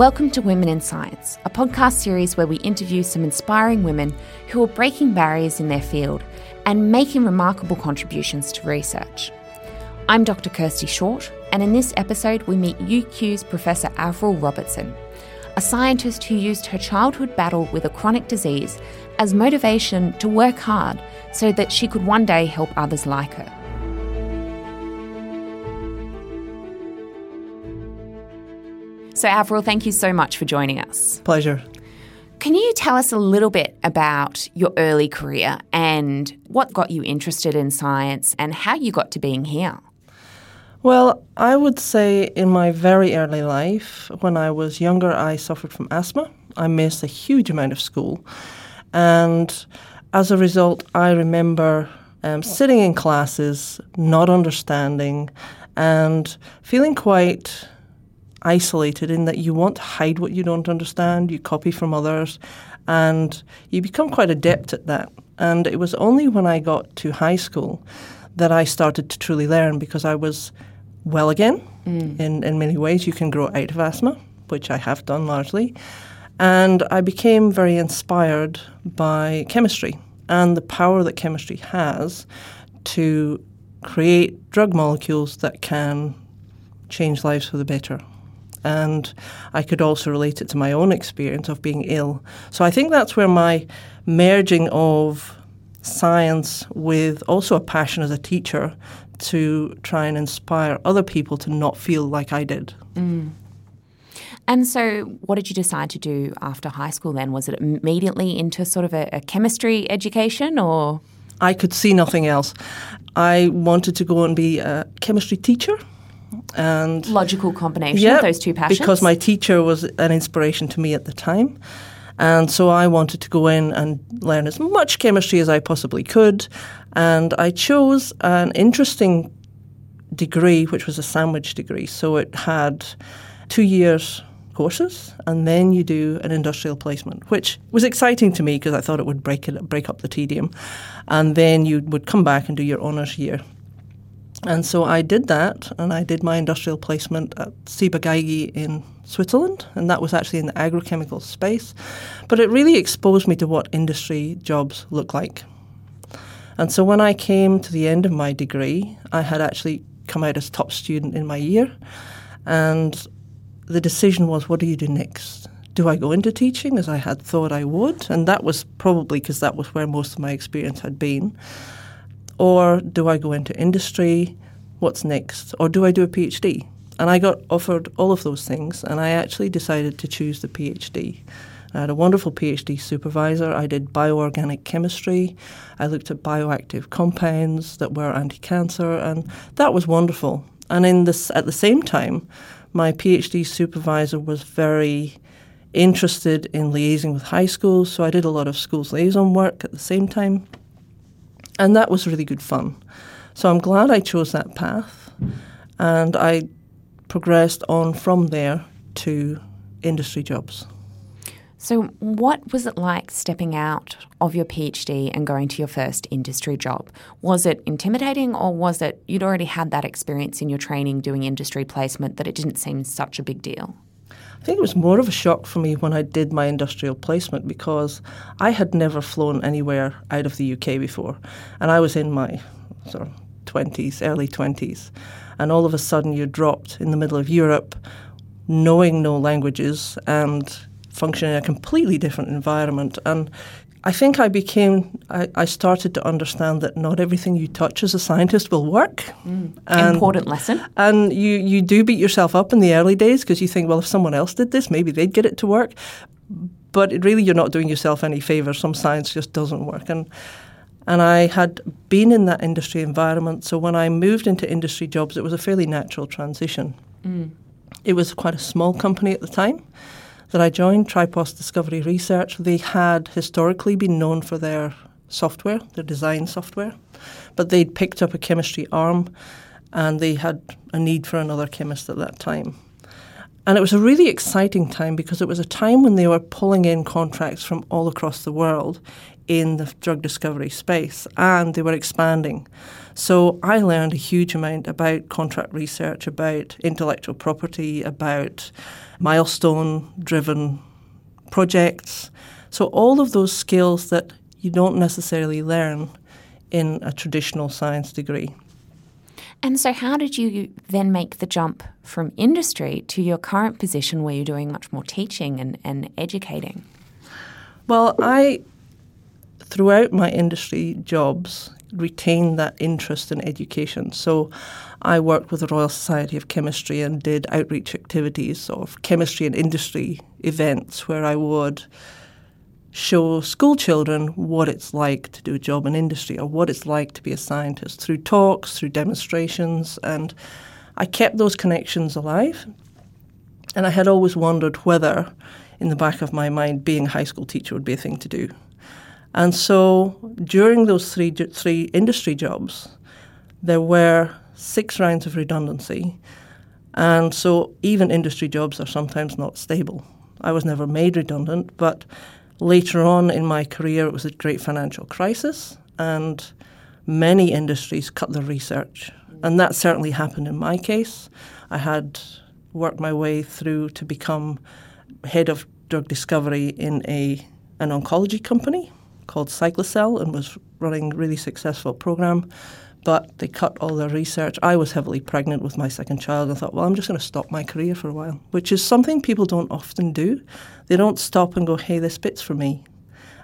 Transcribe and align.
Welcome 0.00 0.30
to 0.30 0.40
Women 0.40 0.70
in 0.70 0.80
Science, 0.80 1.36
a 1.44 1.50
podcast 1.50 1.92
series 1.92 2.34
where 2.34 2.46
we 2.46 2.56
interview 2.60 3.02
some 3.02 3.22
inspiring 3.22 3.82
women 3.82 4.14
who 4.48 4.62
are 4.62 4.66
breaking 4.66 5.12
barriers 5.12 5.60
in 5.60 5.68
their 5.68 5.82
field 5.82 6.24
and 6.64 6.90
making 6.90 7.26
remarkable 7.26 7.76
contributions 7.76 8.50
to 8.52 8.66
research. 8.66 9.30
I'm 10.08 10.24
Dr. 10.24 10.48
Kirsty 10.48 10.86
Short, 10.86 11.30
and 11.52 11.62
in 11.62 11.74
this 11.74 11.92
episode, 11.98 12.44
we 12.44 12.56
meet 12.56 12.78
UQ's 12.78 13.44
Professor 13.44 13.90
Avril 13.98 14.36
Robertson, 14.36 14.94
a 15.56 15.60
scientist 15.60 16.24
who 16.24 16.34
used 16.34 16.64
her 16.64 16.78
childhood 16.78 17.36
battle 17.36 17.68
with 17.70 17.84
a 17.84 17.90
chronic 17.90 18.26
disease 18.26 18.80
as 19.18 19.34
motivation 19.34 20.14
to 20.14 20.30
work 20.30 20.56
hard 20.56 20.98
so 21.34 21.52
that 21.52 21.70
she 21.70 21.86
could 21.86 22.06
one 22.06 22.24
day 22.24 22.46
help 22.46 22.70
others 22.74 23.04
like 23.04 23.34
her. 23.34 23.59
So, 29.20 29.28
Avril, 29.28 29.60
thank 29.60 29.84
you 29.84 29.92
so 29.92 30.14
much 30.14 30.38
for 30.38 30.46
joining 30.46 30.80
us. 30.80 31.20
Pleasure. 31.24 31.62
Can 32.38 32.54
you 32.54 32.72
tell 32.72 32.96
us 32.96 33.12
a 33.12 33.18
little 33.18 33.50
bit 33.50 33.76
about 33.84 34.48
your 34.54 34.72
early 34.78 35.10
career 35.10 35.58
and 35.74 36.34
what 36.46 36.72
got 36.72 36.90
you 36.90 37.04
interested 37.04 37.54
in 37.54 37.70
science 37.70 38.34
and 38.38 38.54
how 38.54 38.76
you 38.76 38.90
got 38.90 39.10
to 39.10 39.18
being 39.18 39.44
here? 39.44 39.78
Well, 40.82 41.22
I 41.36 41.54
would 41.54 41.78
say 41.78 42.30
in 42.34 42.48
my 42.48 42.70
very 42.70 43.14
early 43.14 43.42
life, 43.42 44.10
when 44.20 44.38
I 44.38 44.50
was 44.50 44.80
younger, 44.80 45.12
I 45.12 45.36
suffered 45.36 45.74
from 45.74 45.88
asthma. 45.90 46.30
I 46.56 46.68
missed 46.68 47.02
a 47.02 47.06
huge 47.06 47.50
amount 47.50 47.72
of 47.72 47.80
school. 47.80 48.24
And 48.94 49.54
as 50.14 50.30
a 50.30 50.38
result, 50.38 50.82
I 50.94 51.10
remember 51.10 51.90
um, 52.22 52.42
sitting 52.42 52.78
in 52.78 52.94
classes, 52.94 53.82
not 53.98 54.30
understanding, 54.30 55.28
and 55.76 56.34
feeling 56.62 56.94
quite 56.94 57.68
isolated 58.42 59.10
in 59.10 59.24
that 59.26 59.38
you 59.38 59.54
want 59.54 59.76
to 59.76 59.82
hide 59.82 60.18
what 60.18 60.32
you 60.32 60.42
don't 60.42 60.68
understand, 60.68 61.30
you 61.30 61.38
copy 61.38 61.70
from 61.70 61.94
others, 61.94 62.38
and 62.88 63.42
you 63.70 63.82
become 63.82 64.10
quite 64.10 64.30
adept 64.30 64.72
at 64.72 64.86
that. 64.86 65.10
And 65.38 65.66
it 65.66 65.78
was 65.78 65.94
only 65.94 66.28
when 66.28 66.46
I 66.46 66.58
got 66.58 66.94
to 66.96 67.12
high 67.12 67.36
school 67.36 67.82
that 68.36 68.52
I 68.52 68.64
started 68.64 69.10
to 69.10 69.18
truly 69.18 69.46
learn 69.46 69.78
because 69.78 70.04
I 70.04 70.14
was 70.14 70.52
well 71.04 71.30
again 71.30 71.62
mm. 71.86 72.18
in, 72.20 72.44
in 72.44 72.58
many 72.58 72.76
ways. 72.76 73.06
You 73.06 73.12
can 73.12 73.30
grow 73.30 73.48
out 73.48 73.70
of 73.70 73.78
asthma, 73.78 74.18
which 74.48 74.70
I 74.70 74.76
have 74.76 75.04
done 75.06 75.26
largely. 75.26 75.74
And 76.38 76.82
I 76.90 77.00
became 77.00 77.52
very 77.52 77.76
inspired 77.76 78.60
by 78.84 79.46
chemistry 79.48 79.98
and 80.30 80.56
the 80.56 80.62
power 80.62 81.02
that 81.02 81.16
chemistry 81.16 81.56
has 81.56 82.26
to 82.84 83.44
create 83.82 84.50
drug 84.50 84.72
molecules 84.72 85.38
that 85.38 85.60
can 85.60 86.14
change 86.88 87.24
lives 87.24 87.48
for 87.48 87.56
the 87.56 87.64
better 87.64 88.00
and 88.64 89.12
I 89.52 89.62
could 89.62 89.80
also 89.80 90.10
relate 90.10 90.40
it 90.40 90.48
to 90.50 90.56
my 90.56 90.72
own 90.72 90.92
experience 90.92 91.48
of 91.48 91.62
being 91.62 91.84
ill. 91.84 92.22
So 92.50 92.64
I 92.64 92.70
think 92.70 92.90
that's 92.90 93.16
where 93.16 93.28
my 93.28 93.66
merging 94.06 94.68
of 94.70 95.36
science 95.82 96.66
with 96.74 97.22
also 97.26 97.56
a 97.56 97.60
passion 97.60 98.02
as 98.02 98.10
a 98.10 98.18
teacher 98.18 98.76
to 99.18 99.74
try 99.82 100.06
and 100.06 100.16
inspire 100.16 100.78
other 100.84 101.02
people 101.02 101.36
to 101.38 101.50
not 101.50 101.76
feel 101.76 102.04
like 102.04 102.32
I 102.32 102.44
did. 102.44 102.74
Mm. 102.94 103.30
And 104.48 104.66
so, 104.66 105.04
what 105.20 105.36
did 105.36 105.48
you 105.48 105.54
decide 105.54 105.90
to 105.90 105.98
do 105.98 106.32
after 106.40 106.68
high 106.68 106.90
school 106.90 107.12
then? 107.12 107.30
Was 107.30 107.48
it 107.48 107.60
immediately 107.60 108.36
into 108.36 108.64
sort 108.64 108.84
of 108.84 108.92
a, 108.92 109.08
a 109.12 109.20
chemistry 109.20 109.88
education 109.90 110.58
or? 110.58 111.00
I 111.40 111.54
could 111.54 111.72
see 111.72 111.94
nothing 111.94 112.26
else. 112.26 112.52
I 113.16 113.48
wanted 113.48 113.96
to 113.96 114.04
go 114.04 114.24
and 114.24 114.34
be 114.34 114.58
a 114.58 114.86
chemistry 115.00 115.36
teacher 115.36 115.78
and 116.54 117.06
logical 117.06 117.52
combination 117.52 117.98
yeah, 117.98 118.16
of 118.16 118.22
those 118.22 118.38
two 118.38 118.54
passions. 118.54 118.78
Because 118.78 119.02
my 119.02 119.14
teacher 119.14 119.62
was 119.62 119.84
an 119.84 120.12
inspiration 120.12 120.68
to 120.68 120.80
me 120.80 120.94
at 120.94 121.04
the 121.04 121.12
time. 121.12 121.58
And 122.18 122.50
so 122.50 122.68
I 122.68 122.86
wanted 122.86 123.22
to 123.22 123.30
go 123.30 123.46
in 123.46 123.72
and 123.72 123.98
learn 124.20 124.46
as 124.46 124.60
much 124.60 124.98
chemistry 124.98 125.40
as 125.40 125.48
I 125.48 125.58
possibly 125.58 126.02
could. 126.02 126.46
And 126.92 127.32
I 127.38 127.50
chose 127.50 128.12
an 128.20 128.52
interesting 128.52 129.32
degree, 130.14 130.64
which 130.64 130.86
was 130.86 130.98
a 130.98 131.02
sandwich 131.02 131.54
degree. 131.54 131.86
So 131.86 132.16
it 132.16 132.34
had 132.34 132.84
two 133.48 133.62
years 133.62 134.22
courses, 134.54 135.14
and 135.26 135.46
then 135.48 135.72
you 135.72 135.82
do 135.82 136.20
an 136.22 136.30
industrial 136.30 136.76
placement, 136.76 137.30
which 137.30 137.58
was 137.70 137.82
exciting 137.82 138.30
to 138.32 138.42
me 138.42 138.56
because 138.56 138.74
I 138.74 138.82
thought 138.82 139.00
it 139.00 139.06
would 139.06 139.22
break 139.22 139.48
it 139.48 139.62
break 139.68 139.88
up 139.88 140.02
the 140.02 140.08
tedium, 140.08 140.50
and 141.08 141.34
then 141.34 141.64
you 141.64 141.80
would 141.80 142.04
come 142.06 142.24
back 142.24 142.48
and 142.48 142.56
do 142.56 142.62
your 142.62 142.80
honours 142.82 143.16
year. 143.16 143.40
And 144.46 144.64
so 144.64 144.84
I 144.84 145.02
did 145.02 145.28
that, 145.28 145.70
and 145.78 145.92
I 145.92 146.02
did 146.02 146.22
my 146.22 146.36
industrial 146.36 146.78
placement 146.78 147.34
at 147.38 147.52
Ciba 147.66 148.00
in 148.16 148.82
Switzerland, 149.04 149.66
and 149.74 149.90
that 149.90 150.00
was 150.00 150.14
actually 150.14 150.38
in 150.38 150.46
the 150.46 150.52
agrochemical 150.54 151.20
space. 151.20 151.74
But 152.26 152.40
it 152.40 152.48
really 152.48 152.76
exposed 152.76 153.28
me 153.28 153.36
to 153.36 153.46
what 153.46 153.68
industry 153.72 154.38
jobs 154.42 154.86
look 154.90 155.12
like. 155.12 155.42
And 156.56 156.72
so 156.72 156.84
when 156.84 157.00
I 157.00 157.12
came 157.12 157.60
to 157.60 157.72
the 157.72 157.86
end 157.86 158.06
of 158.06 158.12
my 158.12 158.32
degree, 158.32 158.96
I 159.12 159.20
had 159.20 159.42
actually 159.42 159.82
come 160.06 160.24
out 160.24 160.36
as 160.36 160.48
top 160.48 160.72
student 160.72 161.14
in 161.14 161.26
my 161.26 161.36
year, 161.36 161.70
and 162.46 163.06
the 163.66 163.80
decision 163.80 164.26
was, 164.26 164.48
what 164.48 164.58
do 164.58 164.66
you 164.66 164.76
do 164.76 164.88
next? 164.88 165.48
Do 165.74 165.88
I 165.88 165.96
go 165.96 166.12
into 166.12 166.32
teaching 166.32 166.78
as 166.78 166.88
I 166.88 166.96
had 166.96 167.22
thought 167.22 167.52
I 167.52 167.64
would? 167.64 168.10
And 168.10 168.26
that 168.26 168.42
was 168.42 168.64
probably 168.78 169.20
because 169.20 169.40
that 169.40 169.54
was 169.54 169.74
where 169.74 169.86
most 169.86 170.14
of 170.14 170.18
my 170.18 170.32
experience 170.32 170.80
had 170.80 170.98
been. 170.98 171.36
Or 172.40 172.80
do 172.80 173.06
I 173.06 173.18
go 173.18 173.32
into 173.32 173.54
industry? 173.60 174.34
What's 174.78 175.04
next? 175.04 175.54
Or 175.60 175.68
do 175.68 175.84
I 175.84 175.90
do 175.90 176.02
a 176.02 176.08
PhD? 176.08 176.66
And 176.98 177.10
I 177.10 177.18
got 177.18 177.42
offered 177.50 177.92
all 177.98 178.12
of 178.12 178.22
those 178.22 178.48
things, 178.48 178.82
and 178.82 178.98
I 178.98 179.10
actually 179.10 179.50
decided 179.50 179.98
to 179.98 180.08
choose 180.08 180.40
the 180.40 180.48
PhD. 180.48 181.20
I 181.74 181.80
had 181.80 181.90
a 181.90 181.94
wonderful 181.94 182.32
PhD 182.32 182.80
supervisor. 182.80 183.52
I 183.52 183.66
did 183.66 183.92
bioorganic 183.92 184.64
chemistry. 184.64 185.36
I 185.78 185.86
looked 185.86 186.10
at 186.10 186.22
bioactive 186.22 186.88
compounds 186.88 187.76
that 187.76 187.92
were 187.92 188.10
anti 188.10 188.38
cancer, 188.38 188.90
and 188.94 189.30
that 189.56 189.74
was 189.74 189.86
wonderful. 189.86 190.42
And 190.70 190.86
in 190.86 191.04
this, 191.04 191.30
at 191.34 191.44
the 191.44 191.52
same 191.52 191.82
time, 191.82 192.26
my 192.72 192.90
PhD 192.90 193.46
supervisor 193.46 194.18
was 194.18 194.44
very 194.44 195.18
interested 195.74 196.46
in 196.54 196.72
liaising 196.72 197.12
with 197.12 197.24
high 197.24 197.44
schools, 197.44 197.92
so 197.92 198.02
I 198.02 198.10
did 198.10 198.24
a 198.24 198.30
lot 198.30 198.48
of 198.48 198.56
schools 198.56 198.94
liaison 198.94 199.34
work 199.34 199.62
at 199.62 199.72
the 199.72 199.78
same 199.78 200.08
time. 200.08 200.46
And 201.60 201.76
that 201.76 201.90
was 201.90 202.06
really 202.06 202.24
good 202.24 202.40
fun. 202.42 202.74
So 203.34 203.50
I'm 203.50 203.58
glad 203.58 203.90
I 203.90 204.00
chose 204.00 204.32
that 204.32 204.54
path. 204.54 205.12
And 205.78 206.16
I 206.16 206.48
progressed 207.08 207.62
on 207.68 207.92
from 207.92 208.28
there 208.28 208.64
to 208.94 209.38
industry 209.82 210.22
jobs. 210.22 210.66
So, 211.58 211.82
what 211.98 212.50
was 212.54 212.66
it 212.66 212.78
like 212.78 213.10
stepping 213.10 213.54
out 213.54 213.98
of 214.22 214.34
your 214.34 214.46
PhD 214.46 215.10
and 215.12 215.26
going 215.26 215.48
to 215.48 215.58
your 215.58 215.68
first 215.68 216.06
industry 216.10 216.56
job? 216.56 216.88
Was 217.20 217.44
it 217.44 217.62
intimidating, 217.66 218.34
or 218.34 218.54
was 218.54 218.80
it 218.80 219.02
you'd 219.06 219.22
already 219.22 219.44
had 219.44 219.70
that 219.70 219.84
experience 219.84 220.40
in 220.40 220.48
your 220.48 220.58
training 220.58 221.02
doing 221.02 221.24
industry 221.24 221.66
placement 221.66 222.16
that 222.16 222.26
it 222.26 222.34
didn't 222.34 222.56
seem 222.56 222.84
such 222.84 223.18
a 223.18 223.22
big 223.22 223.42
deal? 223.42 223.76
I 224.40 224.44
think 224.44 224.56
it 224.56 224.62
was 224.62 224.74
more 224.74 224.98
of 224.98 225.06
a 225.06 225.12
shock 225.12 225.44
for 225.44 225.58
me 225.58 225.76
when 225.76 225.92
I 225.92 226.00
did 226.00 226.32
my 226.32 226.46
industrial 226.46 226.94
placement 226.94 227.46
because 227.46 228.00
I 228.40 228.50
had 228.50 228.74
never 228.74 229.02
flown 229.02 229.44
anywhere 229.44 229.94
out 230.10 230.24
of 230.24 230.38
the 230.38 230.54
UK 230.54 230.80
before. 230.80 231.18
And 231.60 231.70
I 231.70 231.78
was 231.78 231.94
in 231.94 232.10
my 232.10 232.40
sort 232.88 233.06
of 233.06 233.12
20s, 233.44 234.00
early 234.06 234.26
20s. 234.26 234.90
And 235.38 235.52
all 235.52 235.66
of 235.66 235.74
a 235.74 235.78
sudden 235.78 236.14
you're 236.14 236.26
dropped 236.26 236.80
in 236.80 236.90
the 236.90 236.96
middle 236.96 237.18
of 237.18 237.28
Europe, 237.28 237.74
knowing 238.48 239.02
no 239.02 239.18
languages 239.18 239.98
and 240.06 240.58
functioning 240.88 241.34
in 241.34 241.42
a 241.42 241.44
completely 241.44 241.98
different 241.98 242.30
environment. 242.30 242.98
And 243.04 243.30
I 243.84 243.92
think 243.92 244.20
I 244.20 244.28
became, 244.28 244.98
I, 245.08 245.28
I, 245.34 245.46
started 245.46 245.94
to 245.94 246.06
understand 246.06 246.60
that 246.60 246.76
not 246.76 247.00
everything 247.00 247.36
you 247.36 247.48
touch 247.48 247.82
as 247.82 247.94
a 247.94 247.98
scientist 247.98 248.50
will 248.50 248.70
work. 248.70 248.96
Mm. 249.24 249.56
And, 249.68 249.94
Important 249.94 250.26
lesson. 250.26 250.60
And 250.76 251.12
you, 251.14 251.38
you 251.38 251.62
do 251.62 251.82
beat 251.82 251.98
yourself 251.98 252.34
up 252.34 252.52
in 252.52 252.60
the 252.60 252.74
early 252.74 252.94
days 252.94 253.22
because 253.22 253.40
you 253.40 253.48
think, 253.48 253.68
well, 253.68 253.78
if 253.78 253.86
someone 253.86 254.12
else 254.12 254.34
did 254.34 254.50
this, 254.50 254.70
maybe 254.70 254.90
they'd 254.90 255.14
get 255.14 255.24
it 255.24 255.38
to 255.38 255.46
work. 255.46 255.72
But 256.72 256.92
it, 256.92 257.04
really, 257.04 257.22
you're 257.22 257.34
not 257.34 257.52
doing 257.52 257.70
yourself 257.70 258.04
any 258.04 258.20
favor. 258.20 258.52
Some 258.52 258.74
science 258.74 259.14
just 259.14 259.32
doesn't 259.32 259.64
work. 259.64 259.88
And, 259.88 260.10
and 260.86 261.00
I 261.00 261.26
had 261.26 261.62
been 261.88 262.12
in 262.12 262.26
that 262.26 262.42
industry 262.42 262.82
environment. 262.82 263.44
So 263.44 263.56
when 263.56 263.74
I 263.74 263.88
moved 263.88 264.26
into 264.26 264.50
industry 264.50 264.88
jobs, 264.88 265.16
it 265.16 265.24
was 265.24 265.32
a 265.32 265.38
fairly 265.38 265.66
natural 265.66 266.06
transition. 266.06 266.74
Mm. 267.02 267.30
It 267.84 267.94
was 267.94 268.12
quite 268.12 268.34
a 268.34 268.38
small 268.38 268.74
company 268.74 269.12
at 269.12 269.22
the 269.22 269.26
time 269.26 269.64
that 270.30 270.40
I 270.40 270.50
joined, 270.50 270.88
Tripos 270.88 271.36
Discovery 271.36 271.80
Research, 271.82 272.36
they 272.38 272.56
had 272.56 273.08
historically 273.08 273.76
been 273.76 273.98
known 273.98 274.22
for 274.22 274.38
their 274.38 274.74
software, 275.08 275.58
their 275.74 275.84
design 275.84 276.26
software, 276.26 276.74
but 277.36 277.50
they'd 277.50 277.74
picked 277.74 278.02
up 278.02 278.14
a 278.14 278.18
chemistry 278.18 278.66
arm 278.70 279.12
and 279.72 280.00
they 280.00 280.14
had 280.14 280.40
a 280.72 280.78
need 280.78 281.06
for 281.06 281.18
another 281.18 281.46
chemist 281.46 281.88
at 281.88 281.96
that 281.96 282.18
time. 282.18 282.56
And 283.46 283.58
it 283.58 283.60
was 283.60 283.72
a 283.72 283.78
really 283.78 284.08
exciting 284.08 284.68
time 284.68 284.94
because 284.94 285.20
it 285.20 285.28
was 285.28 285.38
a 285.38 285.44
time 285.44 285.82
when 285.82 285.96
they 285.96 286.06
were 286.06 286.20
pulling 286.20 286.64
in 286.64 286.84
contracts 286.84 287.42
from 287.42 287.64
all 287.70 287.88
across 287.88 288.24
the 288.24 288.32
world 288.32 288.80
in 289.30 289.58
the 289.58 289.72
drug 289.80 290.02
discovery 290.02 290.50
space 290.50 291.06
and 291.16 291.54
they 291.54 291.62
were 291.62 291.72
expanding. 291.72 292.48
So 292.94 293.38
I 293.44 293.58
learned 293.58 293.92
a 293.92 293.96
huge 293.96 294.34
amount 294.34 294.66
about 294.66 295.08
contract 295.08 295.54
research, 295.54 296.08
about 296.08 296.56
intellectual 296.64 297.14
property, 297.14 297.84
about 297.84 298.50
milestone 298.98 299.88
driven 300.00 300.60
projects. 301.30 302.10
So 302.50 302.66
all 302.66 303.00
of 303.00 303.12
those 303.12 303.32
skills 303.32 303.90
that 303.90 304.12
you 304.40 304.50
don't 304.50 304.76
necessarily 304.76 305.44
learn 305.44 305.88
in 306.50 306.80
a 306.82 306.90
traditional 306.92 307.48
science 307.48 307.92
degree. 307.92 308.34
And 309.44 309.60
so, 309.60 309.72
how 309.72 309.96
did 309.96 310.18
you 310.18 310.52
then 310.68 310.90
make 310.90 311.18
the 311.18 311.26
jump 311.26 311.62
from 311.82 312.12
industry 312.16 312.84
to 312.88 313.00
your 313.00 313.16
current 313.16 313.58
position 313.60 314.02
where 314.02 314.14
you're 314.14 314.24
doing 314.24 314.50
much 314.50 314.70
more 314.72 314.82
teaching 314.82 315.40
and, 315.40 315.56
and 315.64 315.88
educating? 315.96 316.64
Well, 317.66 317.94
I, 318.00 318.42
throughout 319.50 319.92
my 319.92 320.10
industry 320.10 320.76
jobs, 320.84 321.50
retained 321.72 322.38
that 322.38 322.56
interest 322.58 323.12
in 323.12 323.26
education. 323.26 323.92
So, 323.92 324.30
I 324.82 324.98
worked 324.98 325.30
with 325.30 325.40
the 325.40 325.46
Royal 325.46 325.68
Society 325.68 326.16
of 326.16 326.28
Chemistry 326.28 326.80
and 326.80 327.02
did 327.02 327.26
outreach 327.30 327.74
activities 327.74 328.48
of 328.48 328.80
chemistry 328.80 329.26
and 329.26 329.34
industry 329.34 330.00
events 330.20 330.88
where 330.88 331.04
I 331.04 331.16
would 331.16 331.62
show 332.70 333.20
school 333.20 333.56
children 333.56 334.08
what 334.08 334.48
it's 334.48 334.72
like 334.72 335.10
to 335.12 335.22
do 335.22 335.34
a 335.34 335.38
job 335.38 335.66
in 335.66 335.74
industry 335.74 336.18
or 336.18 336.26
what 336.26 336.48
it's 336.48 336.66
like 336.66 336.92
to 336.92 337.02
be 337.02 337.12
a 337.12 337.16
scientist 337.16 337.80
through 337.80 337.98
talks, 337.98 338.58
through 338.58 338.68
demonstrations, 338.70 339.78
and 339.82 340.14
I 340.76 340.86
kept 340.86 341.18
those 341.18 341.36
connections 341.36 341.96
alive. 341.96 342.46
And 343.54 343.66
I 343.66 343.70
had 343.70 343.88
always 343.88 344.16
wondered 344.16 344.56
whether, 344.58 345.12
in 345.58 345.68
the 345.68 345.76
back 345.76 346.00
of 346.00 346.12
my 346.12 346.28
mind, 346.28 346.64
being 346.64 346.86
a 346.86 346.90
high 346.90 347.04
school 347.04 347.26
teacher 347.26 347.54
would 347.54 347.64
be 347.64 347.72
a 347.72 347.76
thing 347.76 347.96
to 347.98 348.08
do. 348.08 348.28
And 349.14 349.34
so 349.34 349.96
during 350.22 350.66
those 350.66 350.94
three, 350.94 351.10
three 351.10 351.62
industry 351.72 352.14
jobs, 352.14 352.68
there 353.42 353.60
were 353.60 354.14
six 354.34 354.78
rounds 354.78 355.06
of 355.06 355.16
redundancy. 355.16 355.98
And 356.74 357.12
so 357.12 357.54
even 357.62 357.90
industry 357.90 358.28
jobs 358.28 358.60
are 358.60 358.66
sometimes 358.66 359.18
not 359.18 359.36
stable. 359.36 359.84
I 360.20 360.32
was 360.32 360.44
never 360.44 360.66
made 360.66 360.96
redundant, 360.96 361.56
but 361.56 361.84
Later 362.40 362.82
on 362.82 363.10
in 363.10 363.26
my 363.26 363.44
career, 363.44 363.86
it 363.86 363.92
was 363.92 364.06
a 364.06 364.10
great 364.10 364.40
financial 364.40 364.86
crisis, 364.86 365.58
and 365.78 366.24
many 366.86 367.32
industries 367.32 367.90
cut 367.90 368.12
their 368.12 368.22
research. 368.22 368.90
And 369.22 369.38
that 369.38 369.54
certainly 369.54 369.90
happened 369.90 370.26
in 370.26 370.38
my 370.38 370.56
case. 370.56 371.10
I 371.50 371.58
had 371.58 372.00
worked 372.54 372.80
my 372.80 372.94
way 372.94 373.22
through 373.22 373.68
to 373.70 373.84
become 373.84 374.38
head 375.04 375.28
of 375.28 375.46
drug 375.68 375.86
discovery 375.86 376.48
in 376.48 376.82
a 376.88 377.26
an 377.60 377.68
oncology 377.68 378.22
company 378.24 378.72
called 379.10 379.28
Cyclacel 379.28 380.00
and 380.00 380.14
was 380.14 380.38
running 380.60 380.92
a 380.92 380.96
really 380.96 381.16
successful 381.16 381.74
program 381.74 382.30
but 382.84 383.18
they 383.18 383.28
cut 383.28 383.58
all 383.60 383.74
their 383.76 383.88
research. 383.90 384.38
I 384.42 384.56
was 384.56 384.72
heavily 384.72 385.00
pregnant 385.00 385.42
with 385.42 385.58
my 385.58 385.68
second 385.68 385.98
child. 385.98 386.30
I 386.30 386.34
thought, 386.34 386.54
well, 386.54 386.64
I'm 386.64 386.74
just 386.74 386.88
going 386.88 386.98
to 386.98 387.04
stop 387.04 387.30
my 387.30 387.44
career 387.44 387.74
for 387.74 387.88
a 387.88 387.92
while, 387.92 388.18
which 388.30 388.52
is 388.52 388.64
something 388.64 389.02
people 389.02 389.26
don't 389.26 389.50
often 389.50 389.92
do. 389.92 390.20
They 390.68 390.76
don't 390.76 390.98
stop 390.98 391.36
and 391.36 391.46
go, 391.46 391.56
hey, 391.56 391.78
this 391.78 391.98
bit's 391.98 392.22
for 392.22 392.34
me. 392.34 392.64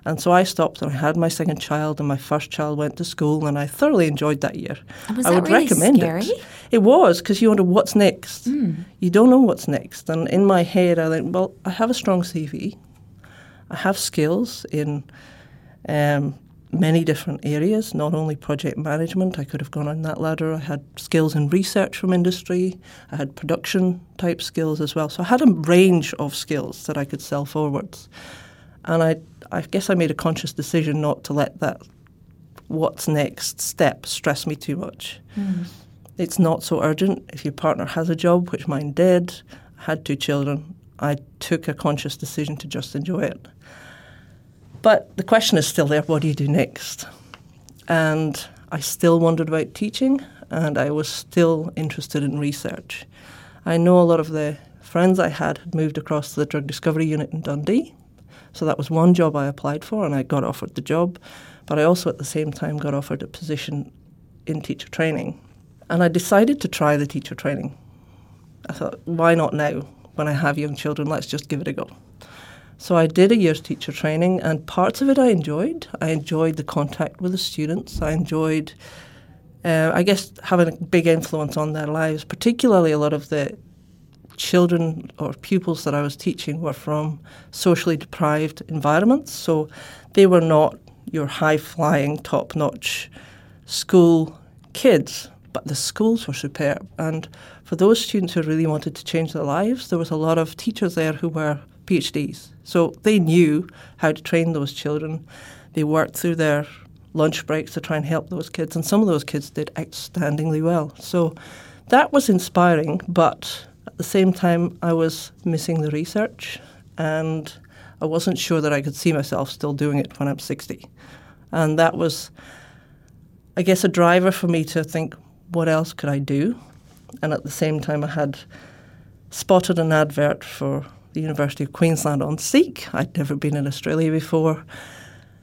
And 0.05 0.21
so 0.21 0.31
I 0.31 0.45
stopped 0.45 0.83
and 0.83 0.93
I 0.93 0.95
had 0.95 1.17
my 1.17 1.29
second 1.29 1.59
child, 1.59 1.99
and 1.99 2.07
my 2.07 2.17
first 2.17 2.51
child 2.51 2.79
went 2.79 2.97
to 2.99 3.05
school, 3.05 3.47
and 3.47 3.59
I 3.59 3.67
thoroughly 3.67 4.07
enjoyed 4.07 4.41
that 4.43 4.55
year. 4.55 4.77
Was 5.17 5.27
I 5.27 5.31
that 5.31 5.35
would 5.43 5.51
really 5.51 5.65
recommend 5.65 5.97
scary? 5.97 6.23
it. 6.23 6.45
It 6.71 6.83
was 6.83 7.19
because 7.19 7.43
you 7.43 7.49
wonder 7.49 7.65
what's 7.65 7.97
next. 7.97 8.47
Mm. 8.47 8.85
You 9.01 9.11
don't 9.11 9.31
know 9.31 9.41
what's 9.41 9.67
next. 9.67 10.09
And 10.09 10.29
in 10.29 10.45
my 10.45 10.63
head, 10.63 10.99
I 10.99 11.09
think, 11.09 11.35
well, 11.35 11.55
I 11.65 11.71
have 11.71 11.91
a 11.91 11.95
strong 11.95 12.23
CV. 12.23 12.79
I 13.71 13.77
have 13.77 13.99
skills 13.99 14.65
in 14.71 15.03
um, 15.89 16.35
many 16.73 17.05
different 17.05 17.41
areas, 17.45 17.95
not 17.95 18.15
only 18.15 18.37
project 18.37 18.77
management. 18.77 19.39
I 19.39 19.45
could 19.45 19.61
have 19.61 19.71
gone 19.71 19.89
on 19.89 20.03
that 20.03 20.21
ladder. 20.21 20.55
I 20.55 20.59
had 20.59 20.85
skills 20.97 21.35
in 21.35 21.49
research 21.49 21.97
from 21.97 22.13
industry. 22.13 22.79
I 23.13 23.17
had 23.17 23.37
production 23.37 24.01
type 24.19 24.43
skills 24.43 24.81
as 24.81 24.95
well. 24.95 25.09
So 25.09 25.23
I 25.23 25.27
had 25.27 25.43
a 25.43 25.53
range 25.53 26.15
of 26.15 26.35
skills 26.35 26.87
that 26.87 26.97
I 26.97 27.05
could 27.05 27.23
sell 27.23 27.45
forwards. 27.45 28.09
And 28.85 29.03
I, 29.03 29.17
I 29.51 29.63
guess 29.63 29.91
I 29.91 29.95
made 29.95 30.11
a 30.11 30.15
conscious 30.15 30.53
decision 30.53 31.01
not 31.01 31.25
to 31.25 31.33
let 31.33 31.61
that 31.61 31.81
what's 32.69 33.07
next 33.07 33.61
step 33.61 34.07
stress 34.07 34.47
me 34.47 34.57
too 34.57 34.77
much. 34.77 35.21
Mm. 35.37 35.67
It's 36.19 36.39
not 36.39 36.63
so 36.63 36.83
urgent. 36.83 37.29
If 37.33 37.45
your 37.45 37.53
partner 37.53 37.85
has 37.85 38.11
a 38.11 38.17
job, 38.17 38.51
which 38.51 38.67
mine 38.67 38.93
did, 38.93 39.43
I 39.79 39.85
had 39.85 40.05
two 40.05 40.17
children, 40.17 40.75
I 40.99 41.19
took 41.41 41.69
a 41.69 41.75
conscious 41.75 42.17
decision 42.17 42.57
to 42.57 42.67
just 42.67 42.97
enjoy 42.97 43.21
it. 43.21 43.47
But 44.87 45.17
the 45.17 45.25
question 45.25 45.59
is 45.59 45.67
still 45.67 45.89
there 45.89 46.03
what 46.03 46.23
do 46.23 46.29
you 46.29 46.35
do 46.35 46.47
next? 46.47 47.09
And 47.89 48.41
I 48.71 48.79
still 48.79 49.19
wondered 49.19 49.49
about 49.49 49.75
teaching, 49.75 50.21
and 50.49 50.79
I 50.79 50.93
was 50.93 51.09
still 51.09 51.73
interested 51.75 52.23
in 52.23 52.39
research. 52.39 53.05
I 53.65 53.79
know 53.79 54.01
a 54.01 54.07
lot 54.07 54.21
of 54.21 54.29
the 54.29 54.57
friends 54.83 55.19
I 55.19 55.27
had 55.27 55.59
had 55.59 55.75
moved 55.75 55.99
across 55.99 56.35
to 56.35 56.39
the 56.39 56.47
drug 56.47 56.69
discovery 56.69 57.05
unit 57.05 57.33
in 57.33 57.41
Dundee. 57.41 57.97
So 58.53 58.65
that 58.65 58.79
was 58.79 58.89
one 58.89 59.13
job 59.13 59.35
I 59.35 59.49
applied 59.49 59.85
for, 59.85 60.07
and 60.07 60.15
I 60.15 60.23
got 60.23 60.45
offered 60.45 60.77
the 60.77 60.83
job. 60.83 61.19
But 61.67 61.81
I 61.81 61.83
also 61.83 62.09
at 62.09 62.19
the 62.19 62.25
same 62.25 62.53
time 62.53 62.77
got 62.77 62.95
offered 62.95 63.25
a 63.25 63.27
position 63.27 63.91
in 64.47 64.61
teacher 64.61 64.89
training. 64.89 65.41
And 65.91 66.01
I 66.01 66.07
decided 66.07 66.61
to 66.61 66.69
try 66.69 66.97
the 66.97 67.09
teacher 67.09 67.35
training. 67.35 67.77
I 68.69 68.73
thought, 68.73 69.01
why 69.05 69.35
not 69.35 69.53
now? 69.53 69.81
When 70.15 70.29
I 70.29 70.33
have 70.33 70.59
young 70.59 70.77
children, 70.77 71.09
let's 71.09 71.27
just 71.27 71.49
give 71.49 71.61
it 71.61 71.67
a 71.67 71.73
go. 71.73 71.89
So 72.79 72.97
I 72.97 73.07
did 73.07 73.33
a 73.33 73.37
year's 73.37 73.61
teacher 73.61 73.93
training, 73.93 74.41
and 74.41 74.67
parts 74.67 75.01
of 75.01 75.09
it 75.09 75.19
I 75.19 75.29
enjoyed. 75.29 75.87
I 76.01 76.11
enjoyed 76.11 76.57
the 76.57 76.65
contact 76.65 77.21
with 77.21 77.33
the 77.33 77.39
students. 77.39 78.03
I 78.03 78.13
enjoyed, 78.13 78.73
uh, 79.65 79.93
I 79.95 80.03
guess, 80.03 80.33
having 80.43 80.69
a 80.69 80.77
big 80.85 81.07
influence 81.07 81.57
on 81.57 81.73
their 81.73 81.87
lives. 81.87 82.25
Particularly, 82.25 82.93
a 82.93 82.99
lot 82.99 83.13
of 83.13 83.29
the 83.31 83.57
children 84.37 85.11
or 85.19 85.33
pupils 85.33 85.85
that 85.85 85.95
I 85.95 86.03
was 86.03 86.17
teaching 86.17 86.61
were 86.61 86.75
from 86.75 87.19
socially 87.51 87.97
deprived 87.97 88.63
environments. 88.69 89.33
So 89.33 89.69
they 90.13 90.27
were 90.27 90.43
not 90.43 90.79
your 91.11 91.27
high 91.27 91.57
flying, 91.57 92.19
top 92.19 92.55
notch 92.55 93.11
school 93.65 94.39
kids, 94.75 95.31
but 95.53 95.67
the 95.67 95.75
schools 95.75 96.27
were 96.27 96.35
superb. 96.35 96.87
And 96.99 97.29
for 97.65 97.77
those 97.77 98.01
students 98.01 98.35
who 98.35 98.43
really 98.43 98.67
wanted 98.67 98.95
to 98.97 99.05
change 99.05 99.33
their 99.33 99.43
lives, 99.43 99.89
there 99.89 99.99
was 99.99 100.11
a 100.11 100.17
lot 100.17 100.37
of 100.37 100.57
teachers 100.57 100.95
there 100.95 101.15
who 101.15 101.29
were 101.29 101.59
PhDs. 101.87 102.49
So 102.65 102.93
they 103.03 103.19
knew 103.19 103.69
how 103.97 104.13
to 104.13 104.23
train 104.23 104.53
those 104.53 104.73
children. 104.73 105.27
They 105.73 105.85
worked 105.85 106.17
through 106.17 106.37
their 106.37 106.67
lunch 107.15 107.47
breaks 107.47 107.73
to 107.75 107.81
try 107.81 107.97
and 107.97 108.05
help 108.05 108.29
those 108.29 108.51
kids, 108.51 108.77
and 108.77 108.85
some 108.85 109.01
of 109.01 109.07
those 109.07 109.25
kids 109.25 109.49
did 109.49 109.71
outstandingly 109.77 110.63
well. 110.63 110.95
So 110.99 111.35
that 111.89 112.13
was 112.13 112.29
inspiring, 112.29 113.01
but 113.09 113.67
at 113.87 113.97
the 113.97 114.05
same 114.05 114.33
time, 114.33 114.77
I 114.83 114.93
was 114.93 115.33
missing 115.45 115.81
the 115.81 115.91
research, 115.91 116.59
and 116.99 117.53
I 118.03 118.05
wasn't 118.05 118.39
sure 118.39 118.61
that 118.61 118.73
I 118.73 118.83
could 118.83 118.95
see 118.95 119.13
myself 119.13 119.49
still 119.49 119.73
doing 119.73 119.99
it 119.99 120.19
when 120.19 120.29
I'm 120.29 120.39
60. 120.39 120.85
And 121.53 121.79
that 121.79 121.97
was, 121.97 122.31
I 123.57 123.63
guess, 123.63 123.85
a 123.85 123.89
driver 123.89 124.31
for 124.31 124.49
me 124.49 124.65
to 124.65 124.85
think, 124.85 125.15
what 125.53 125.69
else 125.69 125.95
could 125.95 126.11
I 126.11 126.19
do? 126.19 126.59
And 127.23 127.33
at 127.33 127.45
the 127.45 127.51
same 127.51 127.81
time, 127.81 128.05
I 128.05 128.09
had 128.09 128.39
spotted 129.31 129.79
an 129.79 129.93
advert 129.93 130.45
for 130.45 130.85
the 131.17 131.23
University 131.23 131.65
of 131.65 131.73
Queensland 131.73 132.23
on 132.23 132.37
Seek. 132.37 132.93
I'd 132.95 133.17
never 133.17 133.35
been 133.35 133.57
in 133.57 133.67
Australia 133.67 134.13
before. 134.13 134.65